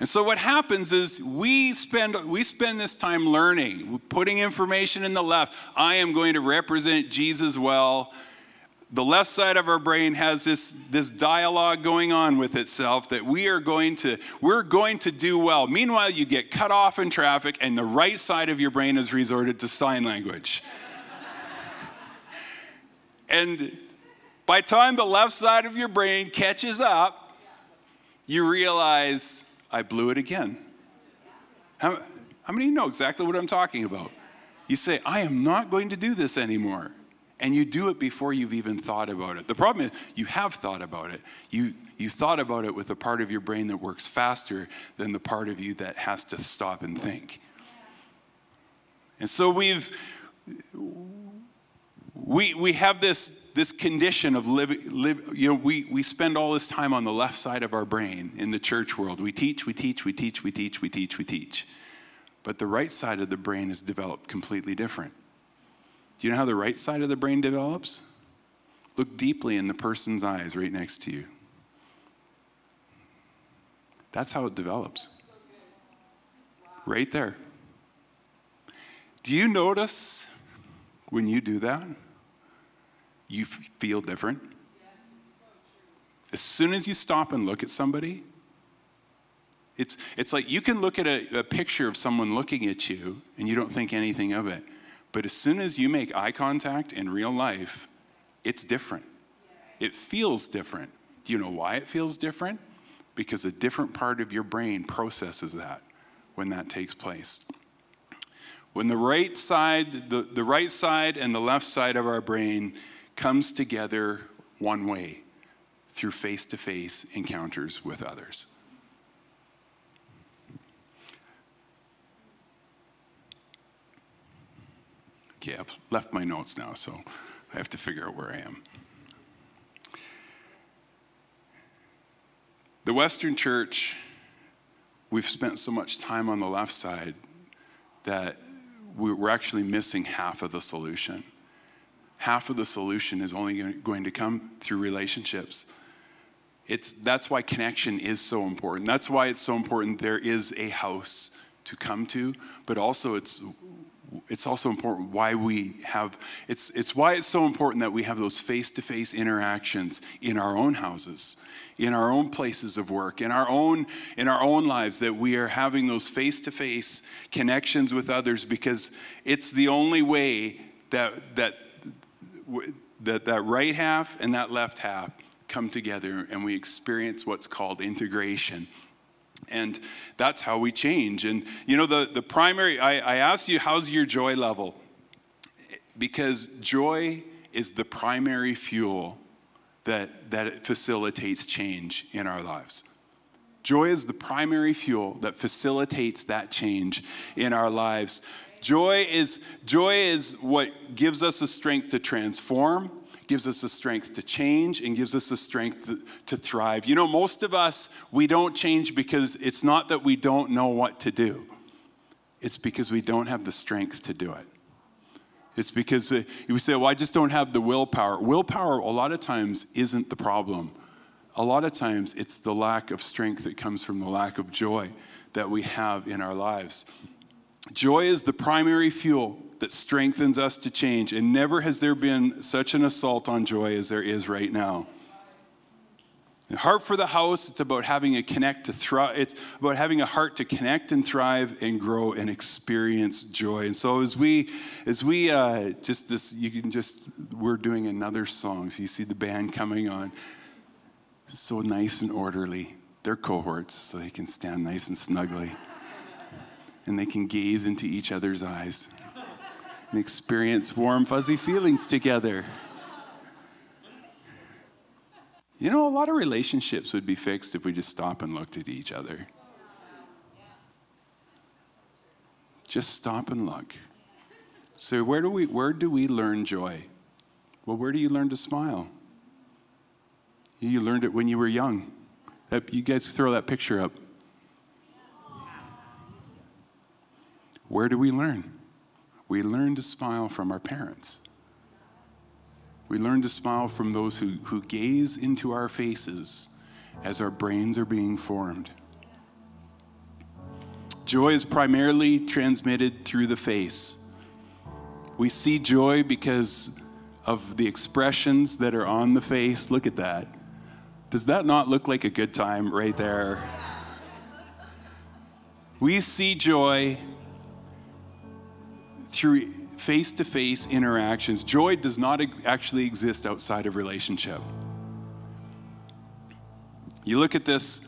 And 0.00 0.08
so 0.08 0.24
what 0.24 0.38
happens 0.38 0.90
is 0.90 1.20
we 1.22 1.74
spend 1.74 2.14
we 2.24 2.44
spend 2.44 2.80
this 2.80 2.94
time 2.94 3.28
learning, 3.28 4.00
putting 4.08 4.38
information 4.38 5.04
in 5.04 5.12
the 5.12 5.22
left. 5.22 5.54
I 5.76 5.96
am 5.96 6.14
going 6.14 6.32
to 6.32 6.40
represent 6.40 7.10
Jesus 7.10 7.58
well 7.58 8.10
the 8.92 9.02
left 9.02 9.30
side 9.30 9.56
of 9.56 9.68
our 9.68 9.78
brain 9.78 10.12
has 10.12 10.44
this, 10.44 10.74
this 10.90 11.08
dialogue 11.08 11.82
going 11.82 12.12
on 12.12 12.36
with 12.36 12.54
itself 12.54 13.08
that 13.08 13.24
we 13.24 13.48
are 13.48 13.58
going 13.58 13.96
to 13.96 14.18
we're 14.42 14.62
going 14.62 14.98
to 14.98 15.10
do 15.10 15.38
well. 15.38 15.66
Meanwhile 15.66 16.10
you 16.10 16.26
get 16.26 16.50
cut 16.50 16.70
off 16.70 16.98
in 16.98 17.08
traffic 17.08 17.56
and 17.62 17.76
the 17.76 17.84
right 17.84 18.20
side 18.20 18.50
of 18.50 18.60
your 18.60 18.70
brain 18.70 18.96
has 18.96 19.14
resorted 19.14 19.58
to 19.60 19.68
sign 19.68 20.04
language. 20.04 20.62
And 23.28 23.78
by 24.44 24.60
time 24.60 24.96
the 24.96 25.06
left 25.06 25.32
side 25.32 25.64
of 25.64 25.74
your 25.74 25.88
brain 25.88 26.28
catches 26.28 26.82
up 26.82 27.34
you 28.26 28.46
realize 28.46 29.46
i 29.70 29.80
blew 29.80 30.10
it 30.10 30.18
again. 30.18 30.58
How, 31.78 32.02
how 32.42 32.52
many 32.52 32.66
of 32.66 32.68
you 32.68 32.74
know 32.74 32.88
exactly 32.88 33.24
what 33.24 33.36
i'm 33.36 33.46
talking 33.46 33.84
about? 33.84 34.10
You 34.68 34.76
say 34.76 35.00
i 35.06 35.20
am 35.20 35.42
not 35.42 35.70
going 35.70 35.88
to 35.88 35.96
do 35.96 36.14
this 36.14 36.36
anymore 36.36 36.90
and 37.42 37.56
you 37.56 37.64
do 37.64 37.88
it 37.88 37.98
before 37.98 38.32
you've 38.32 38.54
even 38.54 38.78
thought 38.78 39.08
about 39.08 39.36
it. 39.36 39.48
The 39.48 39.54
problem 39.54 39.86
is 39.86 39.92
you 40.14 40.26
have 40.26 40.54
thought 40.54 40.80
about 40.80 41.10
it. 41.10 41.20
You, 41.50 41.74
you 41.98 42.08
thought 42.08 42.38
about 42.38 42.64
it 42.64 42.72
with 42.74 42.88
a 42.88 42.94
part 42.94 43.20
of 43.20 43.32
your 43.32 43.40
brain 43.40 43.66
that 43.66 43.78
works 43.78 44.06
faster 44.06 44.68
than 44.96 45.10
the 45.10 45.18
part 45.18 45.48
of 45.48 45.58
you 45.58 45.74
that 45.74 45.96
has 45.96 46.22
to 46.24 46.42
stop 46.42 46.82
and 46.82 46.98
think. 46.98 47.40
And 49.18 49.28
so 49.28 49.50
we've, 49.50 49.90
we, 52.14 52.54
we 52.54 52.74
have 52.74 53.00
this, 53.00 53.50
this 53.54 53.72
condition 53.72 54.36
of 54.36 54.46
living, 54.46 54.78
live, 54.90 55.36
you 55.36 55.48
know, 55.48 55.54
we, 55.54 55.84
we 55.90 56.04
spend 56.04 56.36
all 56.36 56.52
this 56.52 56.68
time 56.68 56.94
on 56.94 57.02
the 57.02 57.12
left 57.12 57.36
side 57.36 57.64
of 57.64 57.74
our 57.74 57.84
brain 57.84 58.32
in 58.36 58.52
the 58.52 58.60
church 58.60 58.96
world. 58.96 59.20
We 59.20 59.32
teach, 59.32 59.66
we 59.66 59.74
teach, 59.74 60.04
we 60.04 60.12
teach, 60.12 60.44
we 60.44 60.52
teach, 60.52 60.80
we 60.80 60.88
teach, 60.88 61.18
we 61.18 61.24
teach. 61.24 61.66
But 62.44 62.60
the 62.60 62.68
right 62.68 62.92
side 62.92 63.18
of 63.18 63.30
the 63.30 63.36
brain 63.36 63.68
is 63.72 63.82
developed 63.82 64.28
completely 64.28 64.76
different. 64.76 65.12
Do 66.22 66.28
you 66.28 66.32
know 66.34 66.38
how 66.38 66.44
the 66.44 66.54
right 66.54 66.76
side 66.76 67.02
of 67.02 67.08
the 67.08 67.16
brain 67.16 67.40
develops? 67.40 68.02
Look 68.96 69.16
deeply 69.16 69.56
in 69.56 69.66
the 69.66 69.74
person's 69.74 70.22
eyes 70.22 70.54
right 70.54 70.70
next 70.70 71.02
to 71.02 71.10
you. 71.10 71.24
That's 74.12 74.30
how 74.30 74.46
it 74.46 74.54
develops. 74.54 75.08
Right 76.86 77.10
there. 77.10 77.36
Do 79.24 79.34
you 79.34 79.48
notice 79.48 80.30
when 81.08 81.26
you 81.26 81.40
do 81.40 81.58
that? 81.58 81.82
You 83.26 83.44
feel 83.44 84.00
different. 84.00 84.48
As 86.32 86.40
soon 86.40 86.72
as 86.72 86.86
you 86.86 86.94
stop 86.94 87.32
and 87.32 87.46
look 87.46 87.64
at 87.64 87.68
somebody, 87.68 88.22
it's, 89.76 89.96
it's 90.16 90.32
like 90.32 90.48
you 90.48 90.60
can 90.60 90.80
look 90.80 91.00
at 91.00 91.08
a, 91.08 91.40
a 91.40 91.42
picture 91.42 91.88
of 91.88 91.96
someone 91.96 92.36
looking 92.36 92.64
at 92.66 92.88
you 92.88 93.22
and 93.36 93.48
you 93.48 93.56
don't 93.56 93.72
think 93.72 93.92
anything 93.92 94.32
of 94.32 94.46
it. 94.46 94.62
But 95.12 95.26
as 95.26 95.32
soon 95.32 95.60
as 95.60 95.78
you 95.78 95.88
make 95.88 96.14
eye 96.16 96.32
contact 96.32 96.92
in 96.92 97.10
real 97.10 97.30
life, 97.30 97.86
it's 98.44 98.64
different. 98.64 99.04
It 99.78 99.94
feels 99.94 100.46
different. 100.46 100.90
Do 101.24 101.32
you 101.32 101.38
know 101.38 101.50
why 101.50 101.76
it 101.76 101.86
feels 101.86 102.16
different? 102.16 102.60
Because 103.14 103.44
a 103.44 103.52
different 103.52 103.92
part 103.92 104.20
of 104.20 104.32
your 104.32 104.42
brain 104.42 104.84
processes 104.84 105.52
that 105.52 105.82
when 106.34 106.48
that 106.48 106.68
takes 106.70 106.94
place. 106.94 107.42
When 108.72 108.88
the 108.88 108.96
right 108.96 109.36
side, 109.36 110.08
the, 110.08 110.22
the 110.22 110.44
right 110.44 110.72
side 110.72 111.18
and 111.18 111.34
the 111.34 111.40
left 111.40 111.66
side 111.66 111.96
of 111.96 112.06
our 112.06 112.22
brain 112.22 112.74
comes 113.16 113.52
together 113.52 114.22
one 114.58 114.86
way 114.86 115.20
through 115.90 116.12
face 116.12 116.46
to 116.46 116.56
face 116.56 117.04
encounters 117.12 117.84
with 117.84 118.02
others. 118.02 118.46
Okay, 125.42 125.56
I've 125.58 125.76
left 125.90 126.12
my 126.12 126.22
notes 126.22 126.56
now, 126.56 126.72
so 126.72 127.00
I 127.52 127.58
have 127.58 127.68
to 127.70 127.76
figure 127.76 128.06
out 128.06 128.14
where 128.14 128.30
I 128.30 128.36
am. 128.36 128.62
The 132.84 132.94
Western 132.94 133.34
church, 133.34 133.96
we've 135.10 135.28
spent 135.28 135.58
so 135.58 135.72
much 135.72 135.98
time 135.98 136.28
on 136.28 136.38
the 136.38 136.46
left 136.46 136.72
side 136.72 137.16
that 138.04 138.36
we're 138.96 139.30
actually 139.30 139.64
missing 139.64 140.04
half 140.04 140.42
of 140.42 140.52
the 140.52 140.60
solution. 140.60 141.24
Half 142.18 142.48
of 142.48 142.56
the 142.56 142.64
solution 142.64 143.20
is 143.20 143.32
only 143.32 143.72
going 143.72 144.04
to 144.04 144.12
come 144.12 144.52
through 144.60 144.78
relationships. 144.78 145.66
It's, 146.68 146.92
that's 146.92 147.28
why 147.28 147.42
connection 147.42 147.98
is 147.98 148.20
so 148.20 148.46
important. 148.46 148.86
That's 148.86 149.10
why 149.10 149.26
it's 149.26 149.40
so 149.40 149.56
important 149.56 149.98
there 149.98 150.18
is 150.18 150.54
a 150.56 150.68
house 150.68 151.32
to 151.64 151.74
come 151.74 152.06
to, 152.06 152.32
but 152.64 152.78
also 152.78 153.16
it's 153.16 153.42
it's 154.28 154.46
also 154.46 154.70
important 154.70 155.10
why 155.10 155.34
we 155.34 155.80
have 155.84 156.18
it's 156.48 156.70
it's 156.70 156.94
why 156.94 157.14
it's 157.14 157.26
so 157.26 157.46
important 157.46 157.80
that 157.80 157.92
we 157.92 158.02
have 158.02 158.18
those 158.18 158.38
face-to-face 158.38 159.14
interactions 159.14 160.00
in 160.20 160.38
our 160.38 160.56
own 160.56 160.74
houses 160.74 161.36
in 161.78 161.94
our 161.94 162.10
own 162.10 162.28
places 162.30 162.76
of 162.76 162.90
work 162.90 163.20
in 163.20 163.30
our 163.30 163.48
own 163.48 163.86
in 164.16 164.28
our 164.28 164.42
own 164.42 164.66
lives 164.66 164.98
that 164.98 165.14
we 165.14 165.36
are 165.36 165.48
having 165.48 165.86
those 165.86 166.08
face-to-face 166.08 167.02
connections 167.30 167.94
with 167.94 168.10
others 168.10 168.44
because 168.44 168.90
it's 169.24 169.50
the 169.50 169.68
only 169.68 170.02
way 170.02 170.60
that 170.90 171.36
that 171.36 171.54
that 173.00 173.24
that 173.24 173.42
right 173.44 173.74
half 173.74 174.20
and 174.20 174.34
that 174.34 174.50
left 174.50 174.80
half 174.80 175.10
come 175.48 175.68
together 175.68 176.26
and 176.30 176.44
we 176.44 176.54
experience 176.54 177.26
what's 177.26 177.46
called 177.46 177.80
integration 177.80 178.66
and 179.48 179.78
that's 180.16 180.42
how 180.42 180.58
we 180.58 180.72
change. 180.72 181.24
And 181.24 181.44
you 181.66 181.76
know, 181.76 181.86
the, 181.86 182.08
the 182.12 182.22
primary, 182.22 182.78
I, 182.78 182.98
I 182.98 183.16
asked 183.16 183.48
you, 183.48 183.58
how's 183.58 183.90
your 183.90 184.06
joy 184.06 184.34
level? 184.34 184.74
Because 185.96 186.46
joy 186.60 187.24
is 187.52 187.72
the 187.72 187.84
primary 187.84 188.54
fuel 188.54 189.18
that, 189.84 190.30
that 190.30 190.64
facilitates 190.64 191.44
change 191.44 192.06
in 192.12 192.26
our 192.26 192.40
lives. 192.40 192.84
Joy 193.62 193.88
is 193.88 194.06
the 194.06 194.14
primary 194.14 194.72
fuel 194.72 195.14
that 195.20 195.36
facilitates 195.36 196.24
that 196.24 196.50
change 196.50 197.04
in 197.36 197.52
our 197.52 197.70
lives. 197.70 198.22
Joy 198.60 199.06
is, 199.10 199.40
joy 199.64 199.94
is 199.94 200.36
what 200.40 200.94
gives 200.94 201.22
us 201.22 201.40
the 201.40 201.46
strength 201.46 201.90
to 201.90 201.98
transform 201.98 202.90
gives 203.32 203.48
us 203.48 203.62
the 203.62 203.68
strength 203.70 204.12
to 204.12 204.22
change 204.22 204.82
and 204.82 204.94
gives 204.94 205.14
us 205.14 205.30
the 205.30 205.38
strength 205.38 205.86
to, 205.86 205.98
to 206.26 206.36
thrive. 206.36 206.84
You 206.84 206.94
know, 206.94 207.06
most 207.06 207.42
of 207.42 207.54
us, 207.54 207.88
we 208.10 208.26
don't 208.26 208.54
change 208.54 208.94
because 208.94 209.36
it's 209.36 209.64
not 209.64 209.88
that 209.88 210.04
we 210.04 210.16
don't 210.16 210.50
know 210.50 210.66
what 210.66 211.00
to 211.00 211.10
do, 211.10 211.46
it's 212.42 212.58
because 212.58 212.90
we 212.90 213.00
don't 213.00 213.28
have 213.28 213.46
the 213.46 213.50
strength 213.50 214.02
to 214.02 214.12
do 214.12 214.34
it. 214.34 214.46
It's 215.56 215.70
because 215.70 216.12
uh, 216.12 216.24
we 216.46 216.58
say, 216.58 216.74
well, 216.74 216.90
I 216.90 216.92
just 216.92 217.14
don't 217.14 217.30
have 217.30 217.54
the 217.54 217.60
willpower. 217.62 218.20
Willpower, 218.20 218.80
a 218.80 218.90
lot 218.90 219.12
of 219.12 219.20
times, 219.20 219.66
isn't 219.74 220.10
the 220.10 220.16
problem. 220.16 220.70
A 221.34 221.42
lot 221.42 221.64
of 221.64 221.72
times, 221.72 222.12
it's 222.12 222.36
the 222.36 222.54
lack 222.54 222.90
of 222.90 223.00
strength 223.00 223.44
that 223.44 223.56
comes 223.56 223.82
from 223.82 224.00
the 224.00 224.10
lack 224.10 224.36
of 224.36 224.50
joy 224.50 224.90
that 225.32 225.48
we 225.48 225.62
have 225.62 226.06
in 226.06 226.20
our 226.20 226.34
lives. 226.34 226.84
Joy 227.70 228.04
is 228.04 228.24
the 228.24 228.32
primary 228.32 228.90
fuel 228.90 229.38
that 229.60 229.70
strengthens 229.70 230.38
us 230.38 230.56
to 230.56 230.70
change. 230.70 231.12
And 231.12 231.32
never 231.32 231.60
has 231.60 231.78
there 231.78 231.94
been 231.94 232.42
such 232.42 232.74
an 232.74 232.84
assault 232.84 233.28
on 233.28 233.44
joy 233.44 233.76
as 233.76 233.88
there 233.88 234.02
is 234.02 234.28
right 234.28 234.52
now. 234.52 234.88
heart 236.52 236.82
for 236.82 236.96
the 236.96 237.06
house, 237.06 237.48
it's 237.48 237.60
about 237.60 237.84
having 237.84 238.16
a 238.16 238.24
connect 238.24 238.66
to 238.66 238.72
thrive. 238.72 239.16
It's 239.16 239.36
about 239.60 239.76
having 239.76 240.00
a 240.00 240.06
heart 240.06 240.36
to 240.38 240.44
connect 240.44 240.90
and 240.90 241.06
thrive 241.06 241.56
and 241.62 241.78
grow 241.78 242.12
and 242.12 242.28
experience 242.28 243.22
joy. 243.22 243.66
And 243.66 243.76
so 243.76 244.00
as 244.02 244.16
we, 244.16 244.50
as 244.84 245.04
we 245.04 245.30
uh, 245.30 245.70
just 245.80 246.08
this, 246.08 246.34
you 246.34 246.50
can 246.50 246.72
just, 246.72 247.08
we're 247.32 247.56
doing 247.56 247.86
another 247.86 248.26
song. 248.26 248.68
So 248.70 248.82
you 248.82 248.88
see 248.88 249.04
the 249.04 249.14
band 249.14 249.52
coming 249.52 249.88
on. 249.88 250.10
It's 251.28 251.38
so 251.38 251.60
nice 251.60 252.02
and 252.02 252.10
orderly. 252.10 252.74
They're 253.04 253.16
cohorts, 253.16 253.74
so 253.74 253.98
they 253.98 254.10
can 254.10 254.26
stand 254.26 254.64
nice 254.64 254.88
and 254.88 254.98
snugly. 254.98 255.52
And 256.86 256.98
they 256.98 257.06
can 257.06 257.26
gaze 257.26 257.64
into 257.64 257.86
each 257.86 258.10
other's 258.10 258.42
eyes 258.42 258.88
and 259.90 260.00
experience 260.00 260.76
warm, 260.76 261.04
fuzzy 261.04 261.36
feelings 261.36 261.86
together. 261.86 262.44
You 265.58 265.70
know, 265.70 265.86
a 265.86 265.90
lot 265.90 266.08
of 266.08 266.16
relationships 266.16 266.92
would 266.92 267.06
be 267.06 267.14
fixed 267.14 267.54
if 267.54 267.64
we 267.64 267.72
just 267.72 267.88
stop 267.88 268.22
and 268.22 268.34
looked 268.34 268.56
at 268.56 268.68
each 268.68 268.90
other. 268.90 269.28
Just 272.66 272.90
stop 272.90 273.30
and 273.30 273.46
look. 273.46 273.76
So 274.76 275.04
where 275.04 275.20
do 275.20 275.30
we 275.30 275.46
where 275.46 275.72
do 275.72 275.88
we 275.88 276.08
learn 276.08 276.44
joy? 276.44 276.86
Well, 277.64 277.76
where 277.76 277.92
do 277.92 278.00
you 278.00 278.08
learn 278.08 278.28
to 278.30 278.36
smile? 278.36 278.88
You 280.58 280.80
learned 280.80 281.04
it 281.04 281.12
when 281.12 281.28
you 281.28 281.38
were 281.38 281.46
young. 281.46 281.92
You 282.70 282.82
guys 282.82 283.12
throw 283.12 283.30
that 283.32 283.46
picture 283.46 283.80
up. 283.80 283.92
Where 287.72 287.88
do 287.88 287.96
we 287.96 288.10
learn? 288.10 288.52
we 289.32 289.42
learn 289.42 289.74
to 289.74 289.80
smile 289.80 290.28
from 290.28 290.52
our 290.52 290.60
parents. 290.60 291.22
We 292.90 292.98
learn 292.98 293.22
to 293.22 293.30
smile 293.30 293.66
from 293.66 293.92
those 293.92 294.18
who, 294.18 294.32
who 294.44 294.60
gaze 294.60 295.16
into 295.16 295.52
our 295.52 295.70
faces 295.70 296.50
as 297.02 297.18
our 297.18 297.30
brains 297.30 297.78
are 297.78 297.86
being 297.86 298.18
formed. 298.18 298.72
Joy 301.06 301.30
is 301.30 301.46
primarily 301.46 302.20
transmitted 302.20 303.06
through 303.06 303.26
the 303.26 303.36
face. 303.36 303.96
We 305.16 305.30
see 305.30 305.58
joy 305.58 306.02
because 306.02 306.78
of 307.24 307.56
the 307.56 307.66
expressions 307.66 308.58
that 308.58 308.74
are 308.74 308.86
on 308.86 309.14
the 309.14 309.22
face. 309.22 309.70
Look 309.70 309.86
at 309.86 309.96
that. 309.96 310.28
Does 311.08 311.24
that 311.24 311.46
not 311.46 311.68
look 311.68 311.88
like 311.88 312.04
a 312.04 312.10
good 312.10 312.34
time 312.34 312.70
right 312.70 312.98
there? 312.98 313.48
We 315.80 316.02
see 316.02 316.34
joy 316.34 316.98
through 319.12 319.50
face 319.76 320.12
to 320.12 320.24
face 320.24 320.66
interactions. 320.66 321.44
Joy 321.44 321.76
does 321.76 321.98
not 321.98 322.20
actually 322.44 322.86
exist 322.86 323.26
outside 323.26 323.66
of 323.66 323.76
relationship. 323.76 324.40
You 327.04 327.18
look 327.18 327.34
at 327.34 327.44
this, 327.44 327.80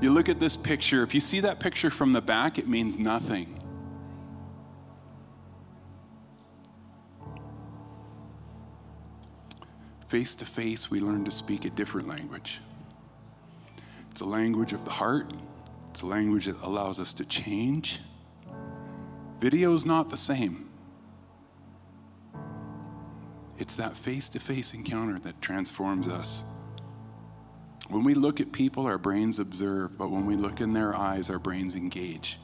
you 0.00 0.12
look 0.12 0.28
at 0.28 0.40
this 0.40 0.56
picture. 0.56 1.02
If 1.02 1.14
you 1.14 1.20
see 1.20 1.40
that 1.40 1.58
picture 1.58 1.90
from 1.90 2.12
the 2.12 2.20
back, 2.20 2.58
it 2.58 2.68
means 2.68 2.98
nothing. 2.98 3.54
Face 10.06 10.34
to 10.36 10.46
face, 10.46 10.90
we 10.90 11.00
learn 11.00 11.24
to 11.24 11.30
speak 11.30 11.64
a 11.64 11.70
different 11.70 12.08
language. 12.08 12.60
It's 14.10 14.20
a 14.20 14.26
language 14.26 14.72
of 14.72 14.84
the 14.84 14.90
heart, 14.90 15.32
it's 15.90 16.02
a 16.02 16.06
language 16.06 16.46
that 16.46 16.60
allows 16.62 16.98
us 16.98 17.12
to 17.14 17.24
change. 17.24 18.00
Video 19.38 19.72
is 19.74 19.86
not 19.86 20.08
the 20.08 20.16
same. 20.16 20.67
It's 23.58 23.74
that 23.76 23.96
face 23.96 24.28
to 24.30 24.38
face 24.38 24.72
encounter 24.72 25.18
that 25.18 25.42
transforms 25.42 26.06
us. 26.06 26.44
When 27.88 28.04
we 28.04 28.14
look 28.14 28.40
at 28.40 28.52
people, 28.52 28.86
our 28.86 28.98
brains 28.98 29.38
observe, 29.38 29.98
but 29.98 30.10
when 30.10 30.26
we 30.26 30.36
look 30.36 30.60
in 30.60 30.74
their 30.74 30.94
eyes, 30.94 31.28
our 31.28 31.38
brains 31.38 31.74
engage. 31.74 32.38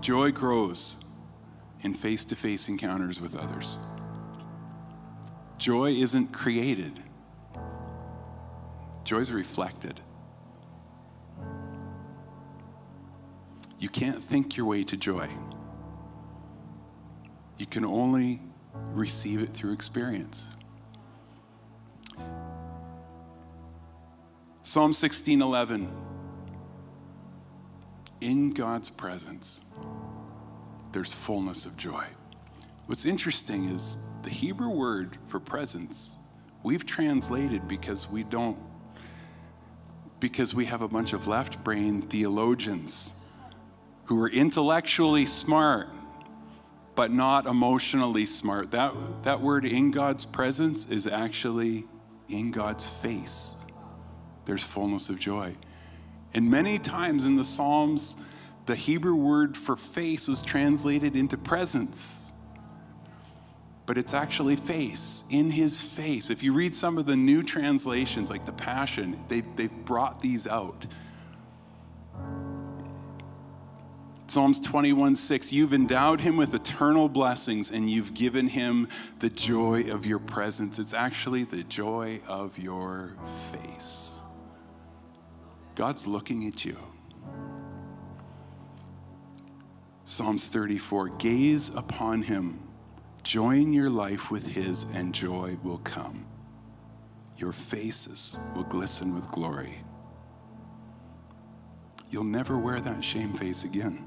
Joy 0.00 0.30
grows 0.30 1.04
in 1.80 1.92
face 1.92 2.24
to 2.26 2.36
face 2.36 2.68
encounters 2.68 3.20
with 3.20 3.34
others. 3.34 3.78
Joy 5.58 5.92
isn't 5.92 6.28
created, 6.28 7.02
joy 9.02 9.18
is 9.18 9.32
reflected. 9.32 10.00
You 13.78 13.88
can't 13.88 14.22
think 14.22 14.56
your 14.56 14.66
way 14.66 14.84
to 14.84 14.96
joy. 14.96 15.28
You 17.58 17.66
can 17.66 17.84
only 17.84 18.42
receive 18.92 19.42
it 19.42 19.50
through 19.50 19.72
experience. 19.72 20.54
Psalm 24.62 24.92
16:11 24.92 25.88
In 28.20 28.50
God's 28.50 28.90
presence 28.90 29.62
there's 30.92 31.12
fullness 31.12 31.66
of 31.66 31.76
joy. 31.76 32.04
What's 32.86 33.04
interesting 33.04 33.68
is 33.68 34.00
the 34.22 34.30
Hebrew 34.30 34.70
word 34.70 35.18
for 35.28 35.38
presence 35.38 36.18
we've 36.62 36.86
translated 36.86 37.68
because 37.68 38.10
we 38.10 38.24
don't 38.24 38.58
because 40.18 40.54
we 40.54 40.64
have 40.64 40.82
a 40.82 40.88
bunch 40.88 41.12
of 41.12 41.28
left 41.28 41.62
brain 41.62 42.02
theologians 42.02 43.14
who 44.06 44.20
are 44.20 44.28
intellectually 44.28 45.26
smart, 45.26 45.88
but 46.94 47.12
not 47.12 47.46
emotionally 47.46 48.26
smart. 48.26 48.70
That, 48.70 48.94
that 49.22 49.40
word 49.40 49.64
in 49.64 49.90
God's 49.90 50.24
presence 50.24 50.86
is 50.86 51.06
actually 51.06 51.84
in 52.28 52.50
God's 52.50 52.86
face. 52.86 53.66
There's 54.46 54.62
fullness 54.62 55.08
of 55.08 55.20
joy. 55.20 55.56
And 56.32 56.50
many 56.50 56.78
times 56.78 57.26
in 57.26 57.36
the 57.36 57.44
Psalms, 57.44 58.16
the 58.66 58.76
Hebrew 58.76 59.14
word 59.14 59.56
for 59.56 59.76
face 59.76 60.28
was 60.28 60.42
translated 60.42 61.16
into 61.16 61.36
presence. 61.36 62.30
But 63.86 63.98
it's 63.98 64.14
actually 64.14 64.56
face, 64.56 65.24
in 65.30 65.50
his 65.50 65.80
face. 65.80 66.30
If 66.30 66.42
you 66.42 66.52
read 66.52 66.74
some 66.74 66.98
of 66.98 67.06
the 67.06 67.16
new 67.16 67.42
translations, 67.42 68.30
like 68.30 68.44
the 68.44 68.52
Passion, 68.52 69.16
they, 69.28 69.42
they've 69.42 69.84
brought 69.84 70.20
these 70.20 70.46
out. 70.46 70.86
Psalms 74.28 74.58
21 74.58 75.14
6, 75.14 75.52
you've 75.52 75.72
endowed 75.72 76.20
him 76.20 76.36
with 76.36 76.52
eternal 76.52 77.08
blessings 77.08 77.70
and 77.70 77.88
you've 77.88 78.12
given 78.12 78.48
him 78.48 78.88
the 79.20 79.30
joy 79.30 79.82
of 79.90 80.04
your 80.04 80.18
presence. 80.18 80.80
It's 80.80 80.94
actually 80.94 81.44
the 81.44 81.62
joy 81.62 82.20
of 82.26 82.58
your 82.58 83.14
face. 83.52 84.22
God's 85.76 86.08
looking 86.08 86.48
at 86.48 86.64
you. 86.64 86.76
Psalms 90.06 90.48
34, 90.48 91.10
gaze 91.10 91.68
upon 91.74 92.22
him, 92.22 92.60
join 93.22 93.72
your 93.72 93.90
life 93.90 94.30
with 94.30 94.48
his, 94.48 94.86
and 94.94 95.14
joy 95.14 95.56
will 95.62 95.78
come. 95.78 96.26
Your 97.36 97.52
faces 97.52 98.38
will 98.54 98.64
glisten 98.64 99.14
with 99.14 99.28
glory. 99.28 99.85
You'll 102.10 102.24
never 102.24 102.56
wear 102.58 102.80
that 102.80 103.02
shame 103.02 103.34
face 103.34 103.64
again. 103.64 104.06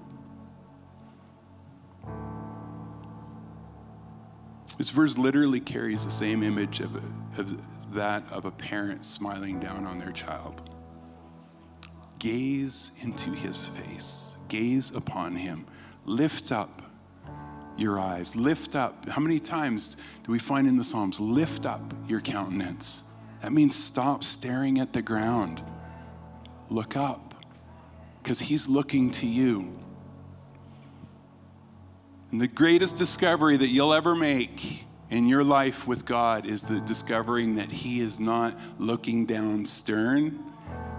This 4.78 4.92
verse 4.92 5.18
literally 5.18 5.60
carries 5.60 6.06
the 6.06 6.12
same 6.12 6.42
image 6.42 6.80
of, 6.80 6.96
of 7.38 7.94
that 7.94 8.24
of 8.32 8.46
a 8.46 8.52
parent 8.52 9.04
smiling 9.04 9.60
down 9.60 9.86
on 9.86 9.98
their 9.98 10.14
child. 10.14 10.74
Gaze 12.18 12.94
into 13.02 13.32
his 13.32 13.66
face, 13.66 14.38
gaze 14.48 14.92
upon 14.96 15.36
him, 15.36 15.66
lift 16.06 16.54
up 16.54 16.82
your 17.76 18.00
eyes, 18.00 18.38
lift 18.38 18.76
up. 18.76 19.08
How 19.10 19.22
many 19.22 19.40
times 19.40 19.98
do 20.24 20.32
we 20.32 20.40
find 20.40 20.66
in 20.66 20.78
the 20.78 20.84
Psalms, 20.84 21.20
lift 21.20 21.66
up 21.66 21.94
your 22.08 22.22
countenance? 22.22 23.04
That 23.42 23.52
means 23.52 23.76
stop 23.76 24.24
staring 24.24 24.80
at 24.80 24.94
the 24.94 25.02
ground, 25.02 25.62
look 26.70 26.96
up, 26.96 27.29
because 28.22 28.40
he's 28.40 28.68
looking 28.68 29.12
to 29.12 29.28
you. 29.28 29.80
And 32.32 32.40
the 32.40 32.48
greatest 32.48 32.96
discovery 32.96 33.58
that 33.58 33.68
you'll 33.68 33.94
ever 33.94 34.16
make 34.16 34.86
in 35.10 35.28
your 35.28 35.44
life 35.44 35.88
with 35.88 36.06
God 36.06 36.46
is 36.46 36.64
the 36.64 36.80
discovering 36.80 37.56
that 37.56 37.72
He 37.72 38.00
is 38.00 38.20
not 38.20 38.58
looking 38.78 39.26
down 39.26 39.66
stern, 39.66 40.44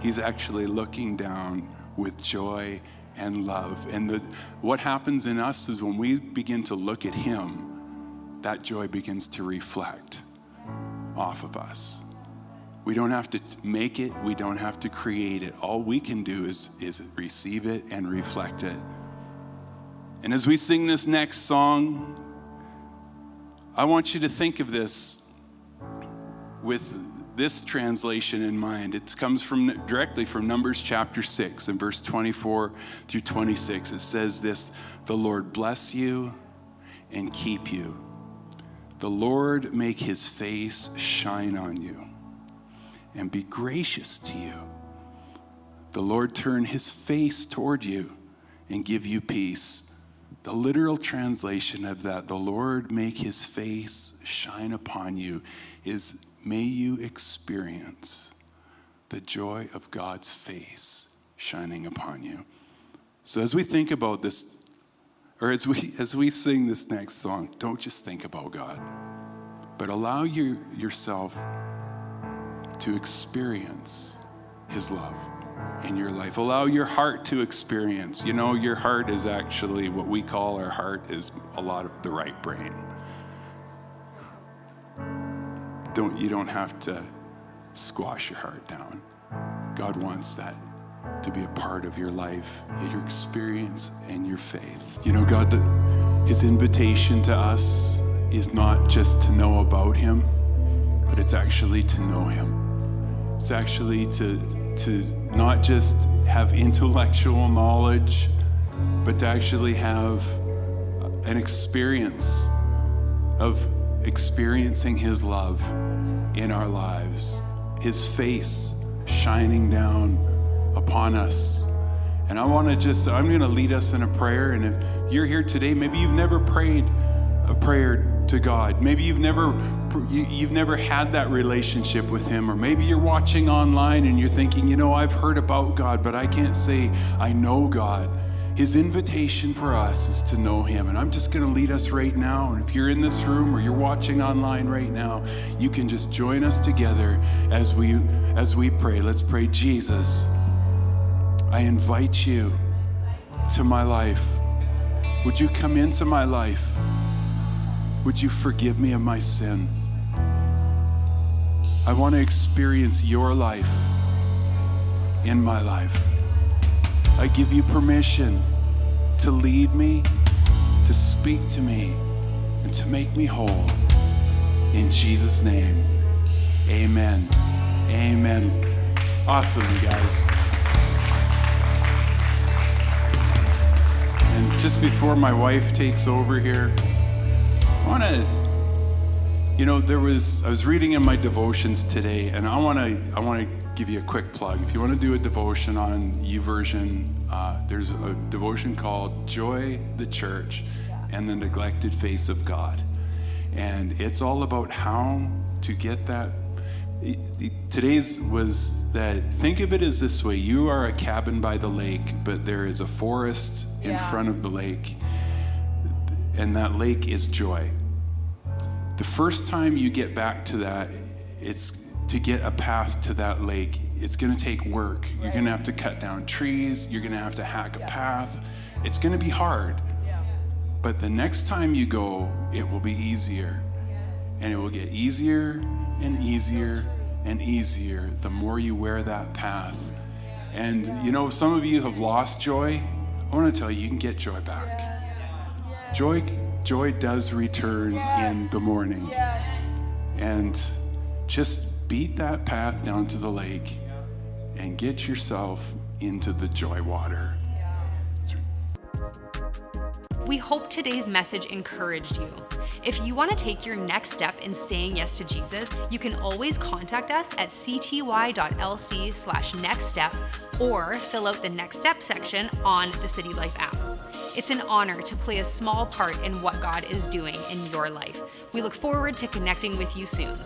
He's 0.01 0.19
actually 0.19 0.65
looking 0.65 1.15
down 1.15 1.69
with 1.95 2.21
joy 2.21 2.81
and 3.15 3.45
love. 3.45 3.87
And 3.93 4.09
the, 4.09 4.21
what 4.61 4.79
happens 4.79 5.25
in 5.25 5.39
us 5.39 5.69
is 5.69 5.81
when 5.81 5.97
we 5.97 6.19
begin 6.19 6.63
to 6.63 6.75
look 6.75 7.05
at 7.05 7.15
Him, 7.15 8.39
that 8.41 8.63
joy 8.63 8.87
begins 8.87 9.27
to 9.29 9.43
reflect 9.43 10.23
off 11.15 11.43
of 11.43 11.55
us. 11.55 12.03
We 12.83 12.95
don't 12.95 13.11
have 13.11 13.29
to 13.31 13.39
make 13.63 13.99
it, 13.99 14.11
we 14.23 14.33
don't 14.33 14.57
have 14.57 14.79
to 14.81 14.89
create 14.89 15.43
it. 15.43 15.53
All 15.61 15.81
we 15.81 15.99
can 15.99 16.23
do 16.23 16.45
is, 16.45 16.71
is 16.79 17.01
receive 17.15 17.67
it 17.67 17.85
and 17.91 18.09
reflect 18.09 18.63
it. 18.63 18.77
And 20.23 20.33
as 20.33 20.47
we 20.47 20.57
sing 20.57 20.87
this 20.87 21.05
next 21.05 21.39
song, 21.39 22.17
I 23.75 23.85
want 23.85 24.13
you 24.13 24.19
to 24.21 24.29
think 24.29 24.59
of 24.59 24.71
this 24.71 25.21
with 26.63 26.93
this 27.35 27.61
translation 27.61 28.41
in 28.41 28.57
mind. 28.57 28.93
It 28.93 29.15
comes 29.15 29.41
from 29.41 29.81
directly 29.85 30.25
from 30.25 30.47
Numbers 30.47 30.81
chapter 30.81 31.21
6 31.21 31.67
and 31.67 31.79
verse 31.79 32.01
24 32.01 32.73
through 33.07 33.21
26. 33.21 33.91
It 33.91 34.01
says 34.01 34.41
this, 34.41 34.71
"The 35.05 35.15
Lord 35.15 35.53
bless 35.53 35.95
you 35.95 36.33
and 37.11 37.31
keep 37.31 37.71
you. 37.71 37.97
The 38.99 39.09
Lord 39.09 39.73
make 39.73 39.99
his 39.99 40.27
face 40.27 40.89
shine 40.97 41.57
on 41.57 41.77
you 41.77 42.10
and 43.15 43.31
be 43.31 43.43
gracious 43.43 44.17
to 44.19 44.37
you. 44.37 44.53
The 45.91 46.01
Lord 46.01 46.33
turn 46.33 46.65
his 46.65 46.87
face 46.87 47.45
toward 47.45 47.83
you 47.83 48.15
and 48.69 48.85
give 48.85 49.05
you 49.05 49.21
peace." 49.21 49.91
The 50.43 50.53
literal 50.53 50.97
translation 50.97 51.85
of 51.85 52.03
that, 52.03 52.27
the 52.27 52.37
Lord 52.37 52.91
make 52.91 53.19
his 53.19 53.43
face 53.43 54.13
shine 54.23 54.73
upon 54.73 55.17
you, 55.17 55.41
is 55.83 56.25
may 56.43 56.63
you 56.63 56.95
experience 56.97 58.33
the 59.09 59.21
joy 59.21 59.69
of 59.73 59.91
God's 59.91 60.31
face 60.31 61.09
shining 61.35 61.85
upon 61.85 62.23
you. 62.23 62.45
So 63.23 63.41
as 63.41 63.53
we 63.53 63.63
think 63.63 63.91
about 63.91 64.21
this, 64.21 64.55
or 65.39 65.51
as 65.51 65.67
we 65.67 65.93
as 65.99 66.15
we 66.15 66.29
sing 66.29 66.67
this 66.67 66.89
next 66.89 67.13
song, 67.15 67.53
don't 67.59 67.79
just 67.79 68.03
think 68.03 68.25
about 68.25 68.51
God, 68.51 68.79
but 69.77 69.89
allow 69.89 70.23
your, 70.23 70.57
yourself 70.75 71.37
to 72.81 72.95
experience 72.95 74.17
his 74.67 74.89
love 74.89 75.15
in 75.83 75.95
your 75.95 76.11
life. 76.11 76.37
Allow 76.37 76.65
your 76.65 76.85
heart 76.85 77.25
to 77.25 77.41
experience. 77.41 78.25
You 78.25 78.33
know, 78.33 78.53
your 78.53 78.75
heart 78.75 79.09
is 79.09 79.25
actually 79.25 79.89
what 79.89 80.07
we 80.07 80.21
call 80.21 80.57
our 80.57 80.69
heart 80.69 81.11
is 81.11 81.31
a 81.57 81.61
lot 81.61 81.85
of 81.85 82.01
the 82.01 82.09
right 82.09 82.41
brain. 82.41 82.73
Don't 85.93 86.17
you 86.17 86.29
don't 86.29 86.47
have 86.47 86.79
to 86.81 87.03
squash 87.73 88.29
your 88.29 88.39
heart 88.39 88.67
down. 88.67 89.01
God 89.75 89.95
wants 89.97 90.35
that 90.35 90.55
to 91.23 91.31
be 91.31 91.43
a 91.43 91.47
part 91.49 91.85
of 91.85 91.97
your 91.97 92.09
life, 92.09 92.61
your 92.91 93.03
experience, 93.03 93.91
and 94.07 94.25
your 94.25 94.37
faith. 94.37 94.99
You 95.05 95.11
know, 95.11 95.25
God, 95.25 95.51
His 96.27 96.43
invitation 96.43 97.21
to 97.23 97.35
us 97.35 97.99
is 98.31 98.53
not 98.53 98.89
just 98.89 99.21
to 99.23 99.31
know 99.31 99.59
about 99.59 99.97
Him, 99.97 100.23
but 101.05 101.19
it's 101.19 101.33
actually 101.33 101.83
to 101.83 102.01
know 102.01 102.25
Him. 102.25 102.60
It's 103.41 103.49
actually 103.49 104.05
to, 104.05 104.75
to 104.77 105.03
not 105.35 105.63
just 105.63 106.05
have 106.27 106.53
intellectual 106.53 107.49
knowledge, 107.49 108.29
but 109.03 109.17
to 109.17 109.25
actually 109.25 109.73
have 109.73 110.23
an 111.25 111.37
experience 111.37 112.47
of 113.39 113.67
experiencing 114.03 114.95
His 114.95 115.23
love 115.23 115.59
in 116.37 116.51
our 116.51 116.67
lives, 116.67 117.41
His 117.81 118.05
face 118.05 118.75
shining 119.05 119.71
down 119.71 120.19
upon 120.75 121.15
us. 121.15 121.63
And 122.29 122.37
I 122.37 122.45
want 122.45 122.69
to 122.69 122.75
just, 122.75 123.07
I'm 123.07 123.27
going 123.27 123.39
to 123.39 123.47
lead 123.47 123.71
us 123.71 123.93
in 123.93 124.03
a 124.03 124.17
prayer. 124.19 124.51
And 124.51 124.65
if 124.65 125.11
you're 125.11 125.25
here 125.25 125.41
today, 125.41 125.73
maybe 125.73 125.97
you've 125.97 126.11
never 126.11 126.39
prayed 126.39 126.85
a 127.47 127.55
prayer 127.59 128.23
to 128.27 128.39
God. 128.39 128.83
Maybe 128.83 129.01
you've 129.01 129.17
never 129.17 129.51
you, 130.09 130.25
have 130.45 130.51
never 130.51 130.77
had 130.77 131.13
that 131.13 131.29
relationship 131.29 132.05
with 132.09 132.27
Him, 132.27 132.49
or 132.49 132.55
maybe 132.55 132.83
you're 132.83 132.97
watching 132.97 133.49
online 133.49 134.05
and 134.05 134.19
you're 134.19 134.29
thinking, 134.29 134.67
you 134.67 134.75
know, 134.75 134.93
I've 134.93 135.13
heard 135.13 135.37
about 135.37 135.75
God, 135.75 136.03
but 136.03 136.15
I 136.15 136.27
can't 136.27 136.55
say 136.55 136.89
I 137.19 137.33
know 137.33 137.67
God. 137.67 138.09
His 138.55 138.75
invitation 138.75 139.53
for 139.53 139.73
us 139.73 140.09
is 140.09 140.21
to 140.29 140.37
know 140.37 140.61
Him. 140.61 140.89
And 140.89 140.97
I'm 140.97 141.09
just 141.09 141.31
going 141.31 141.45
to 141.45 141.51
lead 141.51 141.71
us 141.71 141.89
right 141.89 142.15
now. 142.15 142.51
And 142.51 142.61
if 142.61 142.75
you're 142.75 142.89
in 142.89 143.01
this 143.01 143.23
room 143.23 143.55
or 143.55 143.61
you're 143.61 143.71
watching 143.71 144.21
online 144.21 144.67
right 144.67 144.91
now, 144.91 145.23
you 145.57 145.69
can 145.69 145.87
just 145.87 146.11
join 146.11 146.43
us 146.43 146.59
together 146.59 147.19
as 147.49 147.73
we 147.73 147.99
as 148.35 148.55
we 148.55 148.69
pray. 148.69 149.01
Let's 149.01 149.21
pray, 149.21 149.47
Jesus. 149.47 150.27
I 151.49 151.61
invite 151.61 152.27
you 152.27 152.53
to 153.55 153.63
my 153.63 153.83
life. 153.83 154.37
Would 155.25 155.39
you 155.39 155.49
come 155.49 155.77
into 155.77 156.05
my 156.05 156.23
life? 156.23 156.77
Would 158.05 158.21
you 158.21 158.29
forgive 158.29 158.79
me 158.79 158.93
of 158.93 159.01
my 159.01 159.19
sin? 159.19 159.80
I 161.85 161.93
want 161.93 162.13
to 162.13 162.21
experience 162.21 163.03
your 163.03 163.33
life 163.33 163.69
in 165.25 165.41
my 165.41 165.61
life. 165.61 166.07
I 167.17 167.27
give 167.27 167.51
you 167.51 167.63
permission 167.63 168.41
to 169.19 169.31
lead 169.31 169.73
me, 169.73 170.03
to 170.85 170.93
speak 170.93 171.39
to 171.49 171.61
me, 171.61 171.93
and 172.63 172.71
to 172.73 172.85
make 172.87 173.15
me 173.15 173.25
whole. 173.25 173.65
In 174.73 174.91
Jesus' 174.91 175.41
name, 175.41 175.83
amen. 176.69 177.27
Amen. 177.89 178.51
Awesome, 179.27 179.63
you 179.73 179.81
guys. 179.81 180.25
And 184.21 184.51
just 184.61 184.79
before 184.81 185.15
my 185.15 185.33
wife 185.33 185.73
takes 185.73 186.07
over 186.07 186.39
here, 186.39 186.71
I 186.79 187.87
want 187.87 188.03
to, 188.03 188.40
you 189.57 189.65
know, 189.65 189.79
there 189.79 189.99
was, 189.99 190.43
I 190.43 190.49
was 190.49 190.65
reading 190.65 190.93
in 190.93 191.05
my 191.05 191.15
devotions 191.15 191.83
today, 191.83 192.29
and 192.29 192.47
I 192.47 192.57
want 192.57 192.79
to, 192.79 193.13
I 193.15 193.19
want 193.19 193.41
to 193.41 193.61
give 193.75 193.89
you 193.89 193.99
a 193.99 194.03
quick 194.03 194.33
plug. 194.33 194.61
If 194.61 194.73
you 194.73 194.79
want 194.79 194.93
to 194.93 194.99
do 194.99 195.13
a 195.13 195.17
devotion 195.17 195.77
on 195.77 196.13
YouVersion, 196.23 197.07
uh, 197.31 197.61
there's 197.67 197.91
a 197.91 198.15
devotion 198.29 198.75
called 198.75 199.27
Joy 199.27 199.79
the 199.97 200.05
Church 200.05 200.63
and 201.11 201.29
the 201.29 201.35
Neglected 201.35 201.93
Face 201.93 202.29
of 202.29 202.45
God. 202.45 202.81
And 203.53 203.99
it's 203.99 204.21
all 204.21 204.43
about 204.43 204.71
how 204.71 205.29
to 205.61 205.73
get 205.73 206.05
that. 206.07 206.31
Today's 207.69 208.19
was 208.19 208.91
that 208.91 209.31
think 209.33 209.59
of 209.59 209.73
it 209.73 209.81
as 209.81 209.99
this 209.99 210.23
way 210.23 210.35
you 210.35 210.67
are 210.67 210.85
a 210.85 210.93
cabin 210.93 211.41
by 211.41 211.57
the 211.57 211.67
lake, 211.67 212.13
but 212.23 212.45
there 212.45 212.65
is 212.65 212.79
a 212.79 212.85
forest 212.85 213.67
in 213.81 213.91
yeah. 213.91 214.09
front 214.09 214.29
of 214.29 214.41
the 214.41 214.49
lake 214.49 214.95
and 216.37 216.55
that 216.55 216.75
lake 216.75 217.07
is 217.07 217.27
joy. 217.27 217.69
The 218.97 219.03
first 219.03 219.47
time 219.47 219.77
you 219.77 219.89
get 219.89 220.13
back 220.13 220.45
to 220.45 220.57
that, 220.57 220.89
it's 221.41 221.81
to 222.07 222.19
get 222.19 222.41
a 222.41 222.51
path 222.51 223.01
to 223.01 223.13
that 223.15 223.41
lake. 223.41 223.79
It's 223.99 224.15
going 224.15 224.35
to 224.35 224.43
take 224.43 224.65
work. 224.65 225.03
Right. 225.03 225.23
You're 225.23 225.31
going 225.31 225.45
to 225.45 225.51
have 225.51 225.63
to 225.65 225.71
cut 225.71 225.99
down 225.99 226.25
trees. 226.25 226.91
You're 226.91 227.01
going 227.01 227.13
to 227.13 227.17
have 227.17 227.35
to 227.35 227.43
hack 227.43 227.77
yeah. 227.79 227.85
a 227.85 227.89
path. 227.89 228.45
It's 228.83 228.99
going 228.99 229.17
to 229.17 229.23
be 229.23 229.29
hard. 229.29 229.81
Yeah. 230.05 230.23
But 230.81 230.99
the 230.99 231.09
next 231.09 231.47
time 231.47 231.73
you 231.73 231.85
go, 231.85 232.31
it 232.53 232.69
will 232.69 232.79
be 232.79 232.93
easier. 232.93 233.61
Yes. 233.89 233.99
And 234.41 234.53
it 234.53 234.57
will 234.57 234.69
get 234.69 234.89
easier 234.89 235.63
and 236.01 236.21
easier 236.21 236.85
and 237.23 237.41
easier 237.41 238.11
the 238.21 238.29
more 238.29 238.59
you 238.59 238.75
wear 238.75 239.03
that 239.03 239.33
path. 239.33 239.93
And 240.53 240.87
you 241.05 241.11
know, 241.11 241.29
some 241.29 241.53
of 241.53 241.63
you 241.63 241.81
have 241.83 241.97
lost 241.97 242.41
joy. 242.41 242.81
I 243.31 243.35
want 243.35 243.53
to 243.53 243.59
tell 243.59 243.71
you, 243.71 243.81
you 243.81 243.87
can 243.87 243.97
get 243.97 244.17
joy 244.17 244.41
back. 244.41 245.93
Joy, 245.93 246.23
joy 246.63 246.91
does 246.91 247.33
return 247.33 247.95
in 247.95 248.47
the 248.49 248.59
morning. 248.59 249.11
And 250.17 250.61
just 251.27 251.87
beat 251.87 252.17
that 252.17 252.45
path 252.45 252.83
down 252.83 253.07
to 253.07 253.17
the 253.17 253.29
lake 253.29 253.77
and 254.55 254.77
get 254.77 255.07
yourself 255.07 255.73
into 255.99 256.31
the 256.31 256.47
joy 256.47 256.81
water. 256.81 257.35
We 260.27 260.37
hope 260.37 260.69
today's 260.69 261.07
message 261.07 261.47
encouraged 261.47 262.19
you. 262.19 262.29
If 262.83 263.05
you 263.05 263.15
want 263.15 263.31
to 263.31 263.35
take 263.35 263.65
your 263.65 263.75
next 263.75 264.11
step 264.11 264.39
in 264.39 264.51
saying 264.51 264.95
yes 264.95 265.17
to 265.17 265.23
Jesus, 265.23 265.69
you 265.89 265.99
can 265.99 266.15
always 266.15 266.57
contact 266.57 267.11
us 267.11 267.33
at 267.37 267.49
cty.lc 267.49 269.13
slash 269.13 269.55
next 269.55 269.85
step 269.87 270.15
or 270.59 270.93
fill 270.93 271.27
out 271.27 271.41
the 271.41 271.49
next 271.49 271.79
step 271.79 272.01
section 272.03 272.49
on 272.63 272.91
the 273.01 273.07
City 273.07 273.33
Life 273.33 273.55
app. 273.59 273.75
It's 274.33 274.49
an 274.49 274.61
honor 274.61 275.01
to 275.01 275.15
play 275.17 275.39
a 275.39 275.43
small 275.43 275.85
part 275.87 276.17
in 276.23 276.41
what 276.41 276.61
God 276.61 276.89
is 276.89 277.05
doing 277.07 277.35
in 277.51 277.65
your 277.65 277.89
life. 277.89 278.17
We 278.53 278.61
look 278.61 278.73
forward 278.73 279.17
to 279.17 279.27
connecting 279.27 279.77
with 279.77 279.97
you 279.97 280.05
soon. 280.05 280.37